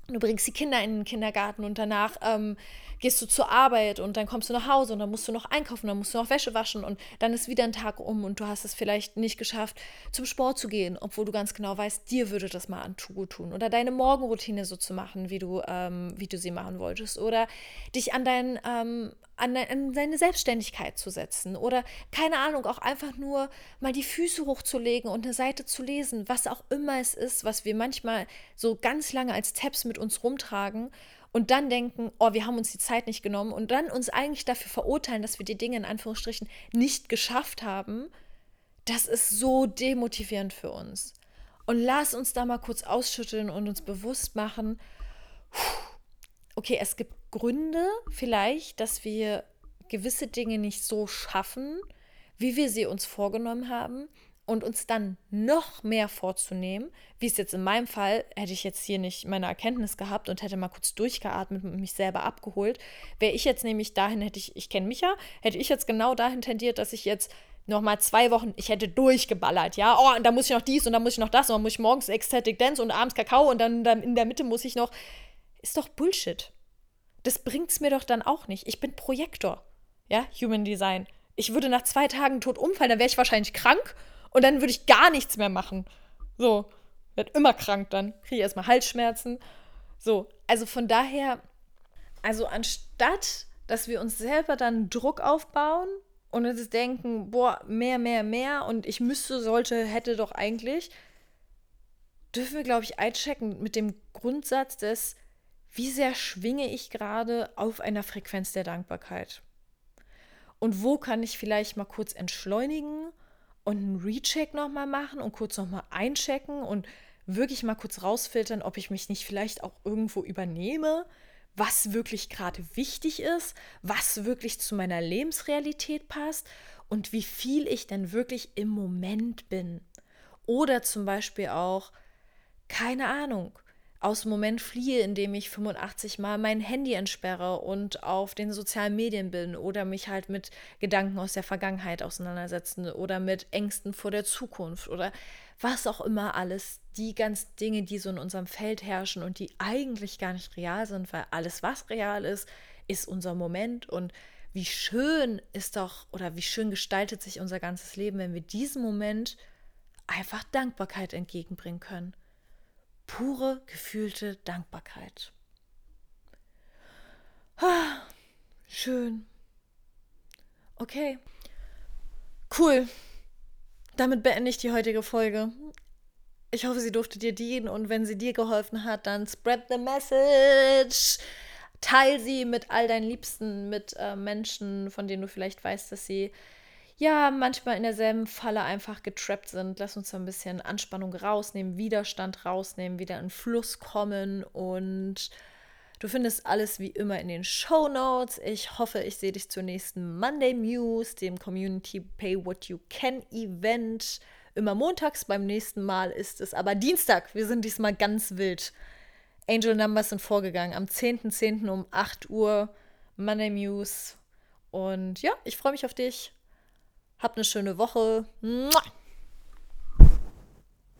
du 0.08 0.18
bringst 0.18 0.46
die 0.46 0.52
Kinder 0.52 0.82
in 0.82 0.96
den 0.96 1.04
Kindergarten 1.04 1.64
und 1.64 1.78
danach 1.78 2.16
ähm, 2.22 2.56
gehst 3.04 3.20
du 3.20 3.26
zur 3.26 3.50
Arbeit 3.50 4.00
und 4.00 4.16
dann 4.16 4.24
kommst 4.24 4.48
du 4.48 4.54
nach 4.54 4.66
Hause 4.66 4.94
und 4.94 4.98
dann 4.98 5.10
musst 5.10 5.28
du 5.28 5.32
noch 5.32 5.44
einkaufen, 5.44 5.88
dann 5.88 5.98
musst 5.98 6.14
du 6.14 6.18
noch 6.18 6.30
Wäsche 6.30 6.54
waschen 6.54 6.84
und 6.84 6.98
dann 7.18 7.34
ist 7.34 7.48
wieder 7.48 7.62
ein 7.62 7.72
Tag 7.72 8.00
um 8.00 8.24
und 8.24 8.40
du 8.40 8.46
hast 8.46 8.64
es 8.64 8.72
vielleicht 8.72 9.18
nicht 9.18 9.36
geschafft, 9.36 9.78
zum 10.10 10.24
Sport 10.24 10.58
zu 10.58 10.68
gehen, 10.68 10.96
obwohl 10.98 11.26
du 11.26 11.30
ganz 11.30 11.52
genau 11.52 11.76
weißt, 11.76 12.10
dir 12.10 12.30
würde 12.30 12.48
das 12.48 12.70
mal 12.70 12.80
an 12.80 12.96
gut 13.14 13.28
tun. 13.28 13.52
Oder 13.52 13.68
deine 13.68 13.90
Morgenroutine 13.90 14.64
so 14.64 14.76
zu 14.76 14.94
machen, 14.94 15.28
wie 15.28 15.38
du, 15.38 15.60
ähm, 15.68 16.14
wie 16.16 16.28
du 16.28 16.38
sie 16.38 16.50
machen 16.50 16.78
wolltest. 16.78 17.18
Oder 17.18 17.46
dich 17.94 18.14
an, 18.14 18.24
dein, 18.24 18.58
ähm, 18.66 19.12
an, 19.36 19.52
de 19.52 19.68
an 19.68 19.92
deine 19.92 20.16
Selbstständigkeit 20.16 20.96
zu 20.96 21.10
setzen. 21.10 21.56
Oder 21.56 21.84
keine 22.10 22.38
Ahnung, 22.38 22.64
auch 22.64 22.78
einfach 22.78 23.18
nur 23.18 23.50
mal 23.80 23.92
die 23.92 24.02
Füße 24.02 24.46
hochzulegen 24.46 25.10
und 25.10 25.26
eine 25.26 25.34
Seite 25.34 25.66
zu 25.66 25.82
lesen, 25.82 26.26
was 26.26 26.46
auch 26.46 26.64
immer 26.70 26.98
es 27.00 27.12
ist, 27.12 27.44
was 27.44 27.66
wir 27.66 27.74
manchmal 27.74 28.26
so 28.56 28.76
ganz 28.76 29.12
lange 29.12 29.34
als 29.34 29.52
Tabs 29.52 29.84
mit 29.84 29.98
uns 29.98 30.24
rumtragen 30.24 30.90
und 31.34 31.50
dann 31.50 31.68
denken, 31.68 32.12
oh, 32.20 32.32
wir 32.32 32.46
haben 32.46 32.56
uns 32.56 32.70
die 32.70 32.78
Zeit 32.78 33.08
nicht 33.08 33.24
genommen 33.24 33.52
und 33.52 33.72
dann 33.72 33.90
uns 33.90 34.08
eigentlich 34.08 34.44
dafür 34.44 34.70
verurteilen, 34.70 35.20
dass 35.20 35.40
wir 35.40 35.44
die 35.44 35.58
Dinge 35.58 35.76
in 35.76 35.84
Anführungsstrichen 35.84 36.48
nicht 36.72 37.08
geschafft 37.08 37.64
haben, 37.64 38.08
das 38.84 39.06
ist 39.06 39.30
so 39.30 39.66
demotivierend 39.66 40.52
für 40.52 40.70
uns. 40.70 41.12
Und 41.66 41.80
lass 41.80 42.14
uns 42.14 42.34
da 42.34 42.44
mal 42.44 42.58
kurz 42.58 42.84
ausschütteln 42.84 43.50
und 43.50 43.66
uns 43.66 43.82
bewusst 43.82 44.36
machen, 44.36 44.80
okay, 46.54 46.78
es 46.80 46.94
gibt 46.94 47.14
Gründe 47.32 47.84
vielleicht, 48.12 48.78
dass 48.78 49.02
wir 49.02 49.42
gewisse 49.88 50.28
Dinge 50.28 50.58
nicht 50.58 50.84
so 50.84 51.08
schaffen, 51.08 51.80
wie 52.38 52.54
wir 52.54 52.70
sie 52.70 52.86
uns 52.86 53.06
vorgenommen 53.06 53.68
haben 53.68 54.08
und 54.46 54.62
uns 54.62 54.86
dann 54.86 55.16
noch 55.30 55.82
mehr 55.82 56.08
vorzunehmen, 56.08 56.90
wie 57.18 57.26
es 57.26 57.36
jetzt 57.36 57.54
in 57.54 57.64
meinem 57.64 57.86
Fall, 57.86 58.24
hätte 58.36 58.52
ich 58.52 58.64
jetzt 58.64 58.84
hier 58.84 58.98
nicht 58.98 59.26
meine 59.26 59.46
Erkenntnis 59.46 59.96
gehabt 59.96 60.28
und 60.28 60.42
hätte 60.42 60.56
mal 60.56 60.68
kurz 60.68 60.94
durchgeatmet 60.94 61.64
und 61.64 61.80
mich 61.80 61.92
selber 61.92 62.22
abgeholt, 62.24 62.78
wäre 63.18 63.32
ich 63.32 63.44
jetzt 63.44 63.64
nämlich 63.64 63.94
dahin, 63.94 64.20
hätte 64.20 64.38
ich, 64.38 64.54
ich 64.56 64.68
kenne 64.68 64.86
mich 64.86 65.00
ja, 65.00 65.14
hätte 65.40 65.58
ich 65.58 65.68
jetzt 65.68 65.86
genau 65.86 66.14
dahin 66.14 66.42
tendiert, 66.42 66.78
dass 66.78 66.92
ich 66.92 67.04
jetzt 67.04 67.32
noch 67.66 67.80
mal 67.80 67.98
zwei 67.98 68.30
Wochen, 68.30 68.52
ich 68.56 68.68
hätte 68.68 68.88
durchgeballert, 68.88 69.76
ja, 69.76 69.96
oh, 69.98 70.16
und 70.16 70.24
da 70.24 70.30
muss 70.30 70.46
ich 70.46 70.54
noch 70.54 70.60
dies 70.60 70.86
und 70.86 70.92
dann 70.92 71.02
muss 71.02 71.14
ich 71.14 71.18
noch 71.18 71.30
das 71.30 71.48
und 71.48 71.54
dann 71.54 71.62
muss 71.62 71.72
ich 71.72 71.78
morgens 71.78 72.10
Ecstatic 72.10 72.58
Dance 72.58 72.82
und 72.82 72.90
abends 72.90 73.14
Kakao 73.14 73.50
und 73.50 73.58
dann, 73.58 73.82
dann 73.84 74.02
in 74.02 74.14
der 74.14 74.26
Mitte 74.26 74.44
muss 74.44 74.66
ich 74.66 74.74
noch, 74.74 74.90
ist 75.62 75.78
doch 75.78 75.88
Bullshit. 75.88 76.52
Das 77.22 77.38
bringt 77.38 77.70
es 77.70 77.80
mir 77.80 77.88
doch 77.88 78.04
dann 78.04 78.20
auch 78.20 78.48
nicht. 78.48 78.68
Ich 78.68 78.80
bin 78.80 78.94
Projektor, 78.94 79.64
ja, 80.10 80.26
Human 80.42 80.66
Design. 80.66 81.06
Ich 81.36 81.54
würde 81.54 81.70
nach 81.70 81.82
zwei 81.82 82.06
Tagen 82.06 82.42
tot 82.42 82.58
umfallen, 82.58 82.90
dann 82.90 82.98
wäre 82.98 83.08
ich 83.08 83.16
wahrscheinlich 83.16 83.54
krank 83.54 83.96
und 84.34 84.42
dann 84.42 84.60
würde 84.60 84.72
ich 84.72 84.84
gar 84.84 85.10
nichts 85.10 85.36
mehr 85.36 85.48
machen. 85.48 85.86
So, 86.36 86.66
werde 87.14 87.30
immer 87.34 87.54
krank 87.54 87.88
dann. 87.90 88.12
Kriege 88.24 88.42
erstmal 88.42 88.66
Halsschmerzen. 88.66 89.38
So, 89.98 90.28
also 90.48 90.66
von 90.66 90.88
daher, 90.88 91.40
also 92.20 92.46
anstatt, 92.46 93.46
dass 93.68 93.88
wir 93.88 94.00
uns 94.00 94.18
selber 94.18 94.56
dann 94.56 94.90
Druck 94.90 95.20
aufbauen 95.20 95.88
und 96.32 96.46
uns 96.46 96.68
denken, 96.68 97.30
boah, 97.30 97.60
mehr, 97.66 97.98
mehr, 97.98 98.24
mehr 98.24 98.66
und 98.66 98.86
ich 98.86 98.98
müsste, 98.98 99.40
sollte, 99.40 99.84
hätte 99.84 100.16
doch 100.16 100.32
eigentlich, 100.32 100.90
dürfen 102.34 102.56
wir, 102.56 102.64
glaube 102.64 102.82
ich, 102.82 102.98
einchecken 102.98 103.62
mit 103.62 103.76
dem 103.76 103.94
Grundsatz 104.14 104.76
des, 104.76 105.14
wie 105.70 105.92
sehr 105.92 106.16
schwinge 106.16 106.68
ich 106.72 106.90
gerade 106.90 107.50
auf 107.54 107.80
einer 107.80 108.02
Frequenz 108.02 108.50
der 108.50 108.64
Dankbarkeit? 108.64 109.42
Und 110.58 110.82
wo 110.82 110.98
kann 110.98 111.22
ich 111.22 111.38
vielleicht 111.38 111.76
mal 111.76 111.84
kurz 111.84 112.14
entschleunigen 112.14 113.12
und 113.64 113.78
einen 113.78 113.96
Recheck 113.96 114.54
nochmal 114.54 114.86
machen 114.86 115.20
und 115.20 115.32
kurz 115.32 115.56
nochmal 115.56 115.84
einchecken 115.90 116.62
und 116.62 116.86
wirklich 117.26 117.62
mal 117.62 117.74
kurz 117.74 118.02
rausfiltern, 118.02 118.62
ob 118.62 118.76
ich 118.76 118.90
mich 118.90 119.08
nicht 119.08 119.24
vielleicht 119.24 119.64
auch 119.64 119.72
irgendwo 119.84 120.22
übernehme, 120.22 121.06
was 121.56 121.92
wirklich 121.92 122.28
gerade 122.28 122.64
wichtig 122.74 123.20
ist, 123.20 123.54
was 123.82 124.24
wirklich 124.24 124.60
zu 124.60 124.74
meiner 124.74 125.00
Lebensrealität 125.00 126.08
passt 126.08 126.48
und 126.88 127.12
wie 127.12 127.22
viel 127.22 127.66
ich 127.66 127.86
denn 127.86 128.12
wirklich 128.12 128.50
im 128.56 128.68
Moment 128.68 129.48
bin. 129.48 129.80
Oder 130.46 130.82
zum 130.82 131.06
Beispiel 131.06 131.48
auch, 131.48 131.92
keine 132.68 133.08
Ahnung, 133.08 133.58
aus 134.04 134.22
dem 134.22 134.30
Moment 134.30 134.60
fliehe, 134.60 135.00
indem 135.00 135.32
ich 135.32 135.48
85 135.48 136.18
Mal 136.18 136.36
mein 136.36 136.60
Handy 136.60 136.92
entsperre 136.92 137.60
und 137.60 138.02
auf 138.02 138.34
den 138.34 138.52
sozialen 138.52 138.94
Medien 138.94 139.30
bin 139.30 139.56
oder 139.56 139.86
mich 139.86 140.08
halt 140.08 140.28
mit 140.28 140.50
Gedanken 140.78 141.18
aus 141.18 141.32
der 141.32 141.42
Vergangenheit 141.42 142.02
auseinandersetzen 142.02 142.90
oder 142.90 143.18
mit 143.18 143.46
Ängsten 143.50 143.94
vor 143.94 144.10
der 144.10 144.24
Zukunft 144.24 144.88
oder 144.88 145.10
was 145.58 145.86
auch 145.86 146.02
immer 146.02 146.34
alles, 146.34 146.80
die 146.98 147.14
ganz 147.14 147.54
Dinge, 147.54 147.82
die 147.82 147.98
so 147.98 148.10
in 148.10 148.18
unserem 148.18 148.46
Feld 148.46 148.82
herrschen 148.82 149.22
und 149.22 149.38
die 149.38 149.50
eigentlich 149.56 150.18
gar 150.18 150.34
nicht 150.34 150.54
real 150.58 150.84
sind, 150.86 151.10
weil 151.14 151.24
alles, 151.30 151.62
was 151.62 151.88
real 151.88 152.26
ist, 152.26 152.46
ist 152.86 153.08
unser 153.08 153.34
Moment 153.34 153.88
und 153.88 154.12
wie 154.52 154.66
schön 154.66 155.40
ist 155.54 155.76
doch 155.76 156.06
oder 156.12 156.36
wie 156.36 156.42
schön 156.42 156.68
gestaltet 156.68 157.22
sich 157.22 157.40
unser 157.40 157.58
ganzes 157.58 157.96
Leben, 157.96 158.18
wenn 158.18 158.34
wir 158.34 158.42
diesem 158.42 158.82
Moment 158.82 159.38
einfach 160.06 160.44
Dankbarkeit 160.44 161.14
entgegenbringen 161.14 161.80
können 161.80 162.14
pure 163.06 163.62
gefühlte 163.66 164.36
Dankbarkeit. 164.44 165.32
Ah, 167.56 168.02
schön. 168.66 169.26
Okay. 170.76 171.18
Cool. 172.56 172.88
Damit 173.96 174.22
beende 174.22 174.50
ich 174.50 174.58
die 174.58 174.72
heutige 174.72 175.02
Folge. 175.02 175.52
Ich 176.50 176.66
hoffe, 176.66 176.80
sie 176.80 176.92
durfte 176.92 177.18
dir 177.18 177.34
dienen 177.34 177.68
und 177.68 177.88
wenn 177.88 178.06
sie 178.06 178.16
dir 178.16 178.32
geholfen 178.32 178.84
hat, 178.84 179.06
dann 179.06 179.26
spread 179.26 179.64
the 179.68 179.78
message. 179.78 181.18
Teil 181.80 182.20
sie 182.20 182.44
mit 182.44 182.70
all 182.70 182.88
deinen 182.88 183.08
Liebsten, 183.08 183.68
mit 183.68 183.94
äh, 183.98 184.16
Menschen, 184.16 184.90
von 184.90 185.06
denen 185.06 185.22
du 185.22 185.28
vielleicht 185.28 185.62
weißt, 185.62 185.92
dass 185.92 186.06
sie 186.06 186.32
ja, 186.96 187.30
manchmal 187.30 187.76
in 187.76 187.82
derselben 187.82 188.26
Falle 188.26 188.62
einfach 188.62 189.02
getrappt 189.02 189.48
sind. 189.48 189.78
Lass 189.78 189.96
uns 189.96 190.10
da 190.10 190.18
ein 190.18 190.24
bisschen 190.24 190.60
Anspannung 190.60 191.14
rausnehmen, 191.14 191.76
Widerstand 191.76 192.44
rausnehmen, 192.44 192.98
wieder 192.98 193.18
in 193.18 193.30
Fluss 193.30 193.80
kommen 193.80 194.44
und 194.44 195.30
du 195.98 196.08
findest 196.08 196.46
alles 196.46 196.78
wie 196.78 196.90
immer 196.90 197.18
in 197.20 197.28
den 197.28 197.42
Show 197.42 197.88
Notes. 197.88 198.40
Ich 198.44 198.78
hoffe, 198.78 199.00
ich 199.00 199.16
sehe 199.16 199.32
dich 199.32 199.50
zur 199.50 199.64
nächsten 199.64 200.18
Monday 200.18 200.54
News, 200.54 201.16
dem 201.16 201.38
Community 201.38 202.00
Pay 202.00 202.44
What 202.46 202.66
You 202.66 202.78
Can 202.88 203.22
Event. 203.32 204.20
Immer 204.54 204.76
montags, 204.76 205.24
beim 205.24 205.46
nächsten 205.46 205.82
Mal 205.82 206.12
ist 206.12 206.40
es 206.40 206.54
aber 206.54 206.76
Dienstag. 206.76 207.34
Wir 207.34 207.46
sind 207.46 207.64
diesmal 207.64 207.94
ganz 207.94 208.36
wild. 208.36 208.72
Angel 209.48 209.74
Numbers 209.74 210.10
sind 210.10 210.22
vorgegangen 210.22 210.74
am 210.74 210.84
10.10. 210.84 211.64
.10. 211.64 211.68
um 211.68 211.86
8 211.90 212.30
Uhr. 212.30 212.72
Monday 213.16 213.50
News. 213.50 214.16
Und 214.70 215.22
ja, 215.22 215.32
ich 215.44 215.56
freue 215.56 215.72
mich 215.72 215.84
auf 215.84 215.94
dich. 215.94 216.32
Habt 217.24 217.38
eine 217.38 217.44
schöne 217.44 217.78
Woche. 217.78 218.26
Mua. 218.42 218.82